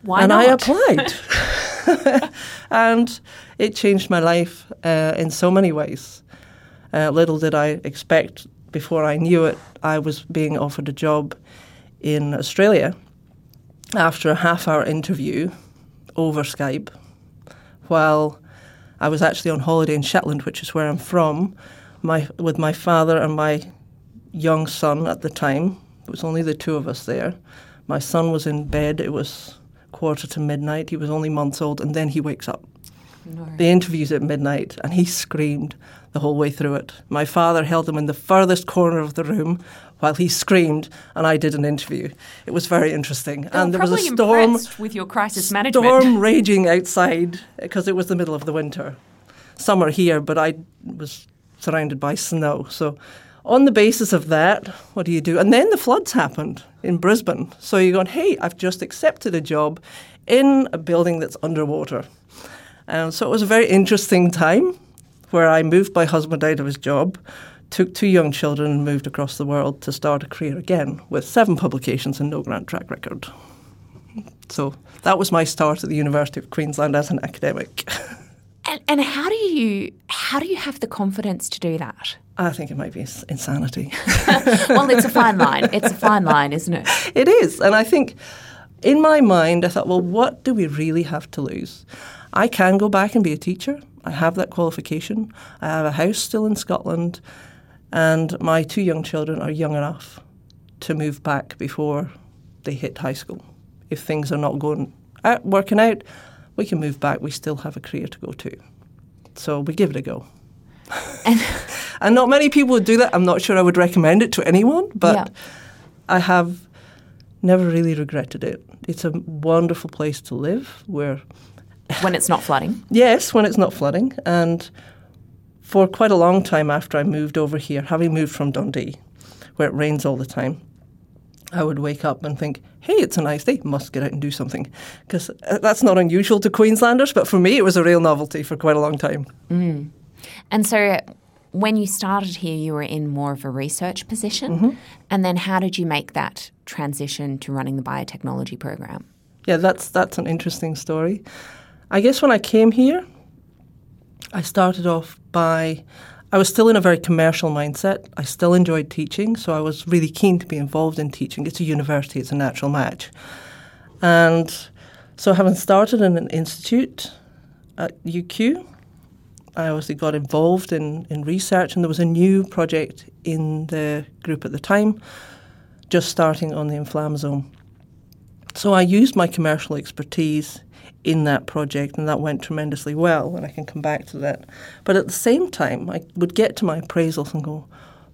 Why 0.03 0.22
and 0.22 0.30
not? 0.30 0.48
I 0.48 0.51
applied. 0.53 2.30
and 2.72 3.20
it 3.58 3.75
changed 3.75 4.10
my 4.10 4.20
life 4.20 4.72
uh, 4.84 5.15
in 5.18 5.32
so 5.32 5.50
many 5.50 5.72
ways. 5.72 6.22
Uh, 6.94 7.10
little 7.10 7.39
did 7.39 7.56
I 7.56 7.82
expect 7.84 8.46
before 8.72 9.03
I 9.03 9.18
knew 9.18 9.46
it, 9.46 9.58
I 9.82 9.98
was 9.98 10.22
being 10.24 10.60
offered 10.60 10.88
a 10.89 10.94
job 10.94 11.36
in 12.01 12.36
Australia 12.36 12.96
after 13.96 14.30
a 14.30 14.36
half 14.36 14.68
hour 14.68 14.84
interview 14.84 15.50
over 16.15 16.44
Skype 16.44 16.89
while 17.88 18.39
I 19.00 19.10
was 19.10 19.24
actually 19.24 19.51
on 19.51 19.60
holiday 19.60 19.96
in 19.96 20.03
Shetland, 20.03 20.44
which 20.44 20.62
is 20.62 20.75
where 20.75 20.88
I'm 20.88 20.98
from, 20.98 21.56
my, 22.03 22.27
with 22.38 22.60
my 22.60 22.74
father 22.74 23.18
and 23.18 23.36
my 23.36 23.72
young 24.34 24.68
son 24.68 25.08
at 25.08 25.22
the 25.22 25.30
time. 25.30 25.78
It 26.04 26.12
was 26.12 26.24
only 26.24 26.42
the 26.42 26.54
two 26.54 26.75
of 26.75 26.88
us 26.88 27.06
there. 27.06 27.34
My 27.88 28.00
son 28.00 28.32
was 28.32 28.46
in 28.46 28.68
bed. 28.68 29.00
It 29.00 29.13
was 29.13 29.58
quarter 29.92 30.28
to 30.28 30.40
midnight. 30.40 30.90
He 30.90 30.98
was 30.98 31.10
only 31.10 31.30
months 31.30 31.62
old, 31.62 31.80
and 31.80 31.96
then 31.96 32.10
he 32.10 32.20
wakes 32.20 32.50
up. 32.50 32.63
No. 33.25 33.48
The 33.58 33.70
interview's 33.70 34.12
at 34.12 34.22
midnight, 34.22 34.78
and 34.84 34.94
he 34.94 35.06
screamed 35.06 35.75
the 36.12 36.20
whole 36.20 36.36
way 36.36 36.50
through 36.50 36.75
it. 36.75 36.92
My 37.10 37.24
father 37.24 37.63
held 37.63 37.88
him 37.88 37.98
in 37.98 38.06
the 38.06 38.13
furthest 38.13 38.68
corner 38.68 39.00
of 39.00 39.13
the 39.13 39.24
room 39.24 39.63
while 40.00 40.13
he 40.13 40.28
screamed, 40.28 40.90
and 41.16 41.25
I 41.25 41.38
did 41.38 41.56
an 41.56 41.63
interview. 41.63 42.10
It 42.46 42.52
was 42.52 42.68
very 42.68 42.92
interesting. 42.92 43.42
They 43.44 43.50
and 43.54 43.74
there 43.74 43.80
was 43.80 43.92
a 43.92 43.98
storm, 43.98 44.58
with 44.78 44.94
your 44.94 45.06
crisis 45.06 45.52
management. 45.52 45.86
storm 45.86 46.18
raging 46.30 46.68
outside 46.68 47.40
because 47.58 47.88
it 47.88 47.96
was 47.96 48.08
the 48.08 48.16
middle 48.16 48.36
of 48.36 48.46
the 48.46 48.52
winter. 48.52 48.98
Summer 49.56 49.90
here, 49.90 50.20
but 50.20 50.38
I 50.38 50.56
was 50.84 51.28
surrounded 51.60 52.00
by 52.00 52.16
snow. 52.16 52.66
So 52.70 52.98
on 53.46 53.66
the 53.66 53.72
basis 53.72 54.14
of 54.14 54.28
that, 54.28 54.68
what 54.94 55.06
do 55.06 55.12
you 55.12 55.22
do? 55.22 55.38
And 55.38 55.52
then 55.52 55.70
the 55.70 55.78
floods 55.78 56.14
happened 56.14 56.64
in 56.82 56.98
Brisbane. 56.98 57.52
So 57.60 57.78
you're 57.78 57.94
going, 57.94 58.08
hey, 58.08 58.38
I've 58.40 58.58
just 58.58 58.82
accepted 58.82 59.36
a 59.36 59.42
job 59.42 59.82
in 60.28 60.68
a 60.72 60.78
building 60.78 61.20
that's 61.20 61.38
underwater. 61.44 62.06
Um, 62.88 63.12
so 63.12 63.26
it 63.26 63.30
was 63.30 63.42
a 63.42 63.48
very 63.48 63.68
interesting 63.68 64.32
time 64.32 64.78
where 65.32 65.50
I 65.50 65.64
moved 65.64 65.96
my 65.96 66.06
husband 66.06 66.44
out 66.44 66.60
of 66.60 66.66
his 66.66 66.78
job, 66.78 67.18
took 67.70 67.94
two 67.94 68.08
young 68.08 68.32
children, 68.32 68.72
and 68.72 68.86
moved 68.86 69.08
across 69.08 69.38
the 69.38 69.46
world 69.46 69.82
to 69.82 69.92
start 69.92 70.24
a 70.24 70.28
career 70.28 70.58
again 70.58 71.02
with 71.10 71.26
seven 71.26 71.56
publications 71.56 72.20
and 72.20 72.30
no 72.30 72.44
grant 72.44 72.68
track 72.68 72.90
record. 72.92 73.28
So 74.50 74.76
that 75.02 75.18
was 75.18 75.32
my 75.32 75.44
start 75.44 75.84
at 75.84 75.90
the 75.90 75.96
University 75.96 76.40
of 76.40 76.50
Queensland 76.50 76.96
as 76.96 77.10
an 77.10 77.20
academic. 77.24 77.90
And, 78.74 78.82
and 78.88 79.01
how 79.01 79.30
do 79.30 79.36
you 79.36 79.94
how 80.08 80.39
do 80.39 80.48
you 80.48 80.56
have 80.56 80.80
the 80.80 80.88
confidence 80.88 81.48
to 81.50 81.60
do 81.60 81.77
that? 81.77 82.18
I 82.39 82.50
think 82.50 82.72
it 82.72 82.77
might 82.77 82.92
be 82.92 83.01
insanity. 83.01 83.94
well, 84.70 84.89
it's 84.89 85.06
a 85.06 85.10
fine 85.10 85.38
line. 85.38 85.70
It's 85.72 85.92
a 85.92 85.94
fine 85.94 86.25
line, 86.25 86.53
isn't 86.53 86.74
it? 86.74 86.88
It 87.15 87.27
is. 87.27 87.60
And 87.60 87.75
I 87.75 87.84
think 87.84 88.15
in 88.82 89.00
my 89.00 89.22
mind, 89.22 89.63
I 89.63 89.68
thought, 89.68 89.88
well, 89.88 90.01
what 90.01 90.44
do 90.44 90.56
we 90.56 90.65
really 90.65 91.03
have 91.03 91.30
to 91.32 91.42
lose? 91.42 91.86
I 92.34 92.48
can 92.48 92.80
go 92.80 92.89
back 92.89 93.13
and 93.13 93.24
be 93.24 93.32
a 93.32 93.38
teacher. 93.38 93.80
I 94.06 94.10
have 94.10 94.34
that 94.36 94.50
qualification. 94.50 95.32
I 95.62 95.68
have 95.68 95.86
a 95.86 95.92
house 95.92 96.18
still 96.18 96.48
in 96.48 96.56
Scotland. 96.56 97.22
And 97.92 98.36
my 98.42 98.63
two 98.63 98.82
young 98.82 99.03
children 99.03 99.39
are 99.39 99.51
young 99.51 99.75
enough 99.75 100.20
to 100.80 100.96
move 100.96 101.22
back 101.22 101.60
before 101.60 102.10
they 102.63 102.74
hit 102.74 102.98
high 102.98 103.13
school. 103.13 103.46
If 103.92 104.01
things 104.01 104.32
are 104.32 104.39
not 104.39 104.58
going 104.58 104.92
out, 105.24 105.46
working 105.46 105.80
out, 105.80 106.03
we 106.56 106.66
can 106.66 106.80
move 106.80 107.00
back. 107.00 107.22
We 107.22 107.32
still 107.32 107.58
have 107.58 107.78
a 107.78 107.80
career 107.80 108.08
to 108.08 108.20
go 108.20 108.32
to. 108.32 108.52
So 109.36 109.62
we 109.62 109.74
give 109.74 109.90
it 109.92 109.96
a 109.96 110.02
go. 110.02 110.26
And, 111.26 111.42
and 112.02 112.16
not 112.16 112.30
many 112.30 112.50
people 112.50 112.72
would 112.74 112.86
do 112.86 112.98
that. 112.98 113.14
I'm 113.14 113.26
not 113.26 113.42
sure 113.42 113.58
I 113.58 113.62
would 113.62 113.78
recommend 113.78 114.22
it 114.22 114.32
to 114.34 114.48
anyone, 114.48 114.90
but 114.96 115.16
yeah. 115.16 115.26
I 116.10 116.20
have 116.20 116.68
never 117.42 117.66
really 117.66 117.96
regretted 117.96 118.44
it. 118.44 118.64
It's 118.88 119.06
a 119.06 119.12
wonderful 119.12 119.90
place 119.90 120.22
to 120.22 120.36
live 120.36 120.84
where. 120.88 121.22
When 122.02 122.16
it's 122.16 122.30
not 122.30 122.42
flooding? 122.42 122.84
yes, 122.90 123.34
when 123.34 123.46
it's 123.46 123.58
not 123.58 123.74
flooding. 123.74 124.14
And 124.26 124.70
for 125.62 125.86
quite 125.86 126.12
a 126.12 126.16
long 126.16 126.42
time 126.42 126.72
after 126.72 126.98
I 126.98 127.04
moved 127.04 127.38
over 127.38 127.58
here, 127.58 127.82
having 127.82 128.14
moved 128.14 128.34
from 128.34 128.52
Dundee, 128.52 128.96
where 129.58 129.68
it 129.68 129.74
rains 129.74 130.06
all 130.06 130.16
the 130.16 130.26
time, 130.26 130.62
I 131.54 131.64
would 131.64 131.80
wake 131.80 132.04
up 132.04 132.24
and 132.26 132.38
think, 132.38 132.62
hey, 132.82 132.94
it's 132.94 133.18
a 133.18 133.22
nice 133.22 133.44
day, 133.44 133.62
must 133.64 133.94
get 133.94 134.04
out 134.04 134.12
and 134.12 134.22
do 134.22 134.32
something. 134.32 134.72
Because 135.08 135.30
uh, 135.30 135.60
that's 135.60 135.84
not 135.84 135.98
unusual 135.98 136.40
to 136.40 136.50
Queenslanders, 136.50 137.14
but 137.14 137.28
for 137.28 137.40
me, 137.40 137.58
it 137.58 137.64
was 137.64 137.78
a 137.78 137.84
real 137.84 138.00
novelty 138.00 138.44
for 138.44 138.58
quite 138.58 138.76
a 138.76 138.80
long 138.80 138.98
time. 138.98 139.26
Mm. 139.50 139.90
And 140.52 140.66
so 140.66 141.00
when 141.52 141.78
you 141.78 141.86
started 141.86 142.36
here, 142.38 142.56
you 142.56 142.74
were 142.74 142.82
in 142.82 143.08
more 143.08 143.32
of 143.32 143.46
a 143.46 143.50
research 143.50 144.08
position. 144.08 144.56
Mm-hmm. 144.56 144.70
And 145.10 145.24
then 145.24 145.38
how 145.38 145.60
did 145.60 145.78
you 145.78 145.86
make 145.86 146.14
that 146.14 146.52
transition 146.66 147.38
to 147.40 147.52
running 147.52 147.78
the 147.78 147.84
biotechnology 147.84 148.60
program? 148.60 149.06
Yeah, 149.46 149.58
that's, 149.58 149.90
that's 149.90 150.18
an 150.18 150.28
interesting 150.28 150.76
story. 150.76 151.24
I 151.92 152.02
guess 152.02 152.22
when 152.22 152.32
I 152.32 152.40
came 152.40 152.72
here, 152.72 153.06
I 154.34 154.42
started 154.42 154.88
off 154.88 155.20
by 155.32 155.84
I 156.34 156.38
was 156.40 156.50
still 156.50 156.68
in 156.68 156.75
a 156.75 156.82
very 156.82 156.98
commercial 156.98 157.52
mindset. 157.52 158.08
I 158.18 158.24
still 158.24 158.56
enjoyed 158.56 158.90
teaching, 158.90 159.36
so 159.36 159.54
I 159.54 159.60
was 159.60 159.88
really 159.88 160.10
keen 160.10 160.40
to 160.40 160.48
be 160.48 160.58
involved 160.58 160.98
in 160.98 161.12
teaching. 161.12 161.46
It's 161.46 161.60
a 161.60 161.63
university, 161.63 162.20
it's 162.20 162.32
a 162.32 162.36
natural 162.36 162.72
match. 162.72 163.12
And 164.02 164.52
so, 165.16 165.34
having 165.34 165.54
started 165.54 166.02
in 166.02 166.18
an 166.18 166.28
institute 166.30 167.12
at 167.78 168.04
UQ, 168.04 168.66
I 169.56 169.68
obviously 169.68 169.94
got 169.94 170.16
involved 170.16 170.74
in, 170.74 171.06
in 171.12 171.22
research, 171.22 171.75
and 171.75 171.84
there 171.84 171.88
was 171.88 172.00
a 172.00 172.06
new 172.06 172.44
project 172.44 173.08
in 173.24 173.68
the 173.68 174.04
group 174.24 174.44
at 174.44 174.52
the 174.52 174.60
time, 174.60 175.00
just 175.90 176.10
starting 176.10 176.52
on 176.52 176.66
the 176.66 176.74
inflammasome. 176.74 177.46
So, 178.56 178.74
I 178.74 178.82
used 178.82 179.16
my 179.16 179.28
commercial 179.28 179.75
expertise 179.75 180.62
in 181.04 181.26
that 181.26 181.46
project, 181.46 181.98
and 181.98 182.08
that 182.08 182.22
went 182.22 182.42
tremendously 182.42 182.96
well, 182.96 183.36
and 183.36 183.46
I 183.46 183.50
can 183.50 183.66
come 183.66 183.82
back 183.82 184.06
to 184.08 184.18
that. 184.20 184.46
But 184.84 184.96
at 184.96 185.06
the 185.06 185.14
same 185.14 185.52
time, 185.52 185.90
I 185.90 186.02
would 186.16 186.34
get 186.34 186.56
to 186.58 186.66
my 186.66 186.80
appraisals 186.80 187.34
and 187.34 187.44
go, 187.44 187.68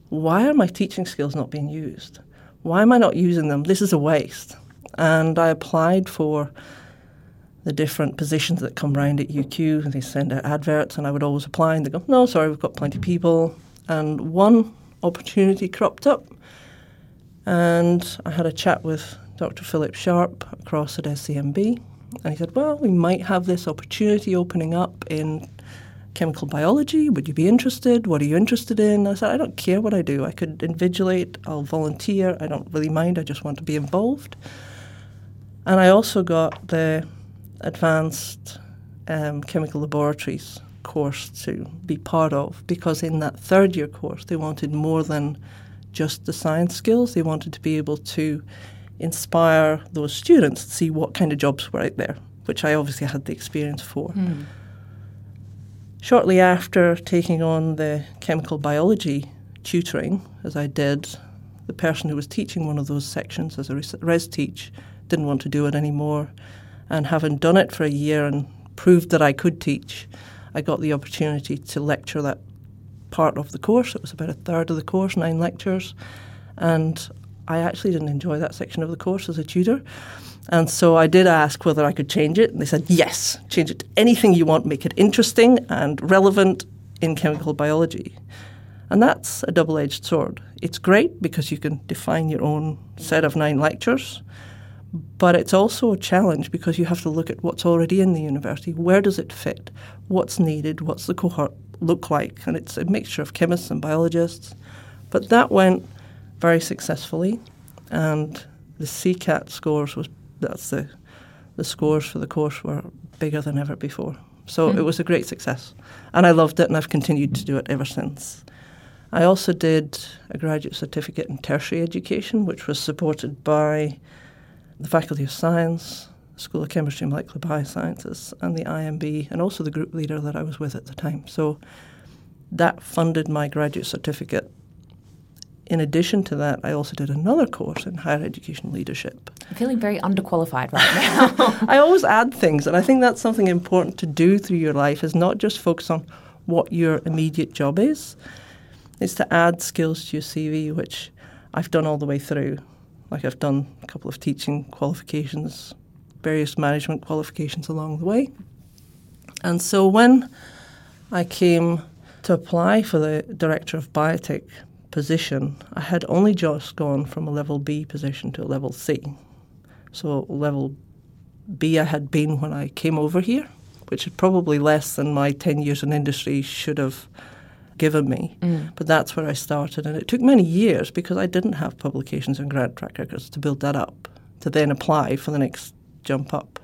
why 0.09 0.47
are 0.47 0.53
my 0.53 0.67
teaching 0.67 1.05
skills 1.05 1.35
not 1.35 1.51
being 1.51 1.69
used? 1.69 2.19
Why 2.63 2.81
am 2.81 2.91
I 2.91 2.97
not 2.97 3.15
using 3.15 3.47
them? 3.47 3.63
This 3.63 3.81
is 3.81 3.93
a 3.93 3.97
waste. 3.97 4.55
And 4.97 5.37
I 5.37 5.49
applied 5.49 6.09
for 6.09 6.51
the 7.63 7.73
different 7.73 8.17
positions 8.17 8.61
that 8.61 8.75
come 8.75 8.93
round 8.93 9.19
at 9.19 9.27
UQ, 9.27 9.83
and 9.83 9.93
they 9.93 10.01
send 10.01 10.33
out 10.33 10.45
adverts, 10.45 10.97
and 10.97 11.05
I 11.05 11.11
would 11.11 11.23
always 11.23 11.45
apply, 11.45 11.75
and 11.75 11.85
they 11.85 11.91
go, 11.91 12.03
no, 12.07 12.25
sorry, 12.25 12.49
we've 12.49 12.59
got 12.59 12.75
plenty 12.75 12.97
of 12.97 13.03
people. 13.03 13.55
And 13.87 14.33
one 14.33 14.73
opportunity 15.03 15.67
cropped 15.67 16.07
up, 16.07 16.25
and 17.45 18.17
I 18.25 18.31
had 18.31 18.45
a 18.45 18.51
chat 18.51 18.83
with 18.83 19.15
Dr. 19.37 19.63
Philip 19.63 19.93
Sharp 19.93 20.45
across 20.59 20.97
at 20.97 21.05
SCMB, 21.05 21.81
and 22.23 22.33
he 22.33 22.37
said, 22.37 22.55
Well, 22.55 22.77
we 22.77 22.89
might 22.89 23.21
have 23.23 23.45
this 23.45 23.67
opportunity 23.67 24.35
opening 24.35 24.73
up 24.73 25.05
in 25.09 25.49
chemical 26.13 26.47
biology. 26.47 27.09
Would 27.09 27.27
you 27.27 27.33
be 27.33 27.47
interested? 27.47 28.07
What 28.07 28.21
are 28.21 28.25
you 28.25 28.35
interested 28.35 28.79
in? 28.79 29.07
I 29.07 29.13
said, 29.13 29.31
I 29.31 29.37
don't 29.37 29.55
care 29.57 29.79
what 29.79 29.93
I 29.93 30.01
do. 30.01 30.25
I 30.25 30.31
could 30.31 30.59
invigilate, 30.59 31.37
I'll 31.45 31.63
volunteer. 31.63 32.35
I 32.39 32.47
don't 32.47 32.67
really 32.73 32.89
mind. 32.89 33.17
I 33.17 33.23
just 33.23 33.43
want 33.43 33.57
to 33.57 33.63
be 33.63 33.75
involved. 33.75 34.35
And 35.65 35.79
I 35.79 35.89
also 35.89 36.23
got 36.23 36.67
the 36.67 37.07
advanced 37.61 38.59
um, 39.07 39.41
chemical 39.41 39.81
laboratories 39.81 40.59
course 40.83 41.29
to 41.29 41.65
be 41.85 41.97
part 41.97 42.33
of 42.33 42.65
because 42.65 43.03
in 43.03 43.19
that 43.19 43.39
third 43.39 43.75
year 43.75 43.87
course, 43.87 44.25
they 44.25 44.35
wanted 44.35 44.73
more 44.73 45.03
than 45.03 45.37
just 45.91 46.25
the 46.25 46.33
science 46.33 46.75
skills. 46.75 47.13
They 47.13 47.21
wanted 47.21 47.53
to 47.53 47.61
be 47.61 47.77
able 47.77 47.97
to 47.97 48.43
inspire 48.99 49.81
those 49.91 50.13
students 50.13 50.65
to 50.65 50.71
see 50.71 50.89
what 50.89 51.13
kind 51.13 51.31
of 51.31 51.37
jobs 51.37 51.71
were 51.71 51.81
out 51.81 51.97
there, 51.97 52.17
which 52.45 52.63
I 52.63 52.73
obviously 52.73 53.07
had 53.07 53.25
the 53.25 53.33
experience 53.33 53.81
for. 53.81 54.09
Mm. 54.09 54.45
Shortly 56.01 56.39
after 56.39 56.95
taking 56.95 57.41
on 57.41 57.75
the 57.75 58.05
chemical 58.21 58.57
biology 58.57 59.29
tutoring, 59.63 60.25
as 60.43 60.55
I 60.55 60.67
did, 60.67 61.09
the 61.67 61.73
person 61.73 62.09
who 62.09 62.15
was 62.15 62.27
teaching 62.27 62.65
one 62.65 62.77
of 62.77 62.87
those 62.87 63.05
sections 63.05 63.59
as 63.59 63.69
a 63.69 63.75
res 64.01 64.27
teach 64.27 64.71
didn't 65.07 65.25
want 65.25 65.41
to 65.41 65.49
do 65.49 65.65
it 65.65 65.75
anymore. 65.75 66.31
And 66.89 67.05
having 67.05 67.37
done 67.37 67.57
it 67.57 67.71
for 67.71 67.83
a 67.83 67.89
year 67.89 68.25
and 68.25 68.47
proved 68.75 69.09
that 69.11 69.21
I 69.21 69.33
could 69.33 69.59
teach, 69.61 70.07
I 70.53 70.61
got 70.61 70.79
the 70.79 70.93
opportunity 70.93 71.57
to 71.57 71.79
lecture 71.79 72.21
that 72.21 72.39
part 73.11 73.37
of 73.37 73.51
the 73.51 73.59
course. 73.59 73.93
It 73.93 74.01
was 74.01 74.13
about 74.13 74.29
a 74.29 74.33
third 74.33 74.69
of 74.69 74.75
the 74.77 74.83
course, 74.83 75.17
nine 75.17 75.39
lectures. 75.39 75.93
And 76.57 77.09
I 77.49 77.57
actually 77.57 77.91
didn't 77.91 78.09
enjoy 78.09 78.37
that 78.39 78.53
section 78.53 78.83
of 78.83 78.89
the 78.89 78.95
course 78.95 79.27
as 79.27 79.37
a 79.39 79.43
tutor. 79.43 79.81
And 80.49 80.69
so 80.69 80.95
I 80.95 81.07
did 81.07 81.27
ask 81.27 81.65
whether 81.65 81.83
I 81.83 81.91
could 81.91 82.09
change 82.09 82.39
it, 82.39 82.51
and 82.51 82.61
they 82.61 82.65
said, 82.65 82.85
yes, 82.87 83.37
change 83.49 83.69
it 83.71 83.79
to 83.79 83.85
anything 83.97 84.33
you 84.33 84.45
want, 84.45 84.65
make 84.65 84.85
it 84.85 84.93
interesting 84.95 85.59
and 85.69 85.99
relevant 86.09 86.65
in 87.01 87.15
chemical 87.15 87.53
biology. 87.53 88.15
And 88.89 89.01
that's 89.01 89.43
a 89.43 89.51
double 89.51 89.77
edged 89.77 90.05
sword. 90.05 90.41
It's 90.61 90.79
great 90.79 91.21
because 91.21 91.51
you 91.51 91.57
can 91.57 91.81
define 91.85 92.29
your 92.29 92.41
own 92.41 92.77
set 92.97 93.23
of 93.23 93.35
nine 93.35 93.59
lectures, 93.59 94.23
but 94.91 95.35
it's 95.35 95.53
also 95.53 95.91
a 95.91 95.97
challenge 95.97 96.51
because 96.51 96.79
you 96.79 96.85
have 96.85 97.01
to 97.01 97.09
look 97.09 97.29
at 97.29 97.43
what's 97.43 97.65
already 97.65 98.01
in 98.01 98.13
the 98.13 98.21
university. 98.21 98.73
Where 98.73 99.01
does 99.01 99.19
it 99.19 99.31
fit? 99.31 99.69
What's 100.07 100.39
needed? 100.39 100.81
What's 100.81 101.05
the 101.05 101.13
cohort 101.13 101.53
look 101.79 102.09
like? 102.09 102.45
And 102.47 102.57
it's 102.57 102.77
a 102.77 102.85
mixture 102.85 103.21
of 103.21 103.33
chemists 103.33 103.69
and 103.69 103.81
biologists. 103.81 104.55
But 105.11 105.29
that 105.29 105.51
went 105.51 105.87
very 106.39 106.59
successfully, 106.59 107.39
and 107.91 108.45
the 108.77 108.85
SECaT 108.85 109.49
scores 109.49 109.95
was 109.95 110.09
that's 110.39 110.69
the 110.69 110.89
the 111.57 111.63
scores 111.63 112.05
for 112.05 112.19
the 112.19 112.27
course 112.27 112.63
were 112.63 112.81
bigger 113.19 113.41
than 113.41 113.57
ever 113.57 113.75
before. 113.75 114.15
So 114.45 114.71
mm. 114.71 114.77
it 114.77 114.83
was 114.83 114.99
a 114.99 115.03
great 115.03 115.27
success, 115.27 115.73
and 116.13 116.25
I 116.25 116.31
loved 116.31 116.59
it, 116.59 116.67
and 116.67 116.77
I've 116.77 116.89
continued 116.89 117.35
to 117.35 117.45
do 117.45 117.57
it 117.57 117.67
ever 117.69 117.85
since. 117.85 118.43
I 119.11 119.23
also 119.23 119.53
did 119.53 119.99
a 120.29 120.37
graduate 120.37 120.75
certificate 120.75 121.27
in 121.27 121.39
tertiary 121.39 121.81
education, 121.81 122.45
which 122.45 122.67
was 122.67 122.79
supported 122.79 123.43
by 123.43 123.99
the 124.79 124.87
Faculty 124.87 125.23
of 125.23 125.31
Science, 125.31 126.09
School 126.37 126.63
of 126.63 126.69
Chemistry 126.69 127.05
and 127.05 127.11
Molecular 127.11 127.39
Biosciences, 127.39 128.33
and 128.41 128.57
the 128.57 128.63
IMB, 128.63 129.29
and 129.31 129.41
also 129.41 129.63
the 129.63 129.71
group 129.71 129.93
leader 129.93 130.19
that 130.19 130.35
I 130.35 130.43
was 130.43 130.59
with 130.59 130.75
at 130.75 130.85
the 130.85 130.93
time. 130.93 131.27
So 131.27 131.59
that 132.51 132.81
funded 132.81 133.27
my 133.27 133.47
graduate 133.47 133.85
certificate 133.85 134.51
in 135.69 135.79
addition 135.79 136.23
to 136.25 136.35
that, 136.35 136.59
I 136.63 136.71
also 136.71 136.95
did 136.95 137.09
another 137.09 137.45
course 137.45 137.85
in 137.85 137.95
higher 137.95 138.23
education 138.23 138.71
leadership. 138.71 139.29
I'm 139.49 139.55
feeling 139.55 139.79
very 139.79 139.99
underqualified 139.99 140.71
right 140.71 141.37
now. 141.37 141.57
I 141.67 141.77
always 141.77 142.03
add 142.03 142.33
things, 142.33 142.65
and 142.65 142.75
I 142.75 142.81
think 142.81 143.01
that's 143.01 143.21
something 143.21 143.47
important 143.47 143.99
to 143.99 144.07
do 144.07 144.39
through 144.39 144.57
your 144.57 144.73
life 144.73 145.03
is 145.03 145.13
not 145.13 145.37
just 145.37 145.59
focus 145.59 145.91
on 145.91 146.05
what 146.47 146.73
your 146.73 147.01
immediate 147.05 147.53
job 147.53 147.77
is. 147.77 148.15
It's 148.99 149.13
to 149.15 149.33
add 149.33 149.61
skills 149.61 150.05
to 150.09 150.17
your 150.17 150.23
CV, 150.23 150.73
which 150.75 151.11
I've 151.53 151.69
done 151.69 151.85
all 151.85 151.97
the 151.97 152.07
way 152.07 152.17
through. 152.17 152.57
Like 153.11 153.23
I've 153.23 153.39
done 153.39 153.67
a 153.83 153.87
couple 153.87 154.09
of 154.09 154.19
teaching 154.19 154.65
qualifications, 154.65 155.75
various 156.23 156.57
management 156.57 157.05
qualifications 157.05 157.69
along 157.69 157.99
the 157.99 158.05
way. 158.05 158.29
And 159.43 159.61
so 159.61 159.87
when 159.87 160.29
I 161.11 161.23
came 161.23 161.81
to 162.23 162.33
apply 162.33 162.81
for 162.81 162.99
the 162.99 163.23
Director 163.37 163.77
of 163.77 163.93
Biotech 163.93 164.43
position, 164.91 165.57
I 165.73 165.81
had 165.81 166.05
only 166.07 166.33
just 166.33 166.75
gone 166.75 167.05
from 167.05 167.27
a 167.27 167.31
level 167.31 167.59
B 167.59 167.85
position 167.85 168.31
to 168.33 168.43
a 168.43 168.45
level 168.45 168.71
C. 168.71 169.01
So 169.91 170.25
level 170.29 170.75
B 171.57 171.79
I 171.79 171.83
had 171.83 172.11
been 172.11 172.39
when 172.41 172.53
I 172.53 172.69
came 172.69 172.97
over 172.97 173.21
here, 173.21 173.47
which 173.87 174.07
is 174.07 174.13
probably 174.13 174.59
less 174.59 174.95
than 174.95 175.13
my 175.13 175.31
10 175.31 175.61
years 175.61 175.83
in 175.83 175.93
industry 175.93 176.41
should 176.41 176.77
have 176.77 177.07
given 177.77 178.09
me. 178.09 178.37
Mm. 178.41 178.75
But 178.75 178.87
that's 178.87 179.15
where 179.15 179.27
I 179.27 179.33
started. 179.33 179.85
And 179.85 179.95
it 179.95 180.07
took 180.07 180.21
many 180.21 180.43
years 180.43 180.91
because 180.91 181.17
I 181.17 181.25
didn't 181.25 181.53
have 181.53 181.77
publications 181.77 182.39
and 182.39 182.49
grant 182.49 182.75
track 182.75 182.97
records 182.99 183.29
to 183.31 183.39
build 183.39 183.61
that 183.61 183.75
up, 183.75 184.07
to 184.41 184.49
then 184.49 184.69
apply 184.69 185.15
for 185.15 185.31
the 185.31 185.39
next 185.39 185.73
jump 186.03 186.33
up. 186.33 186.59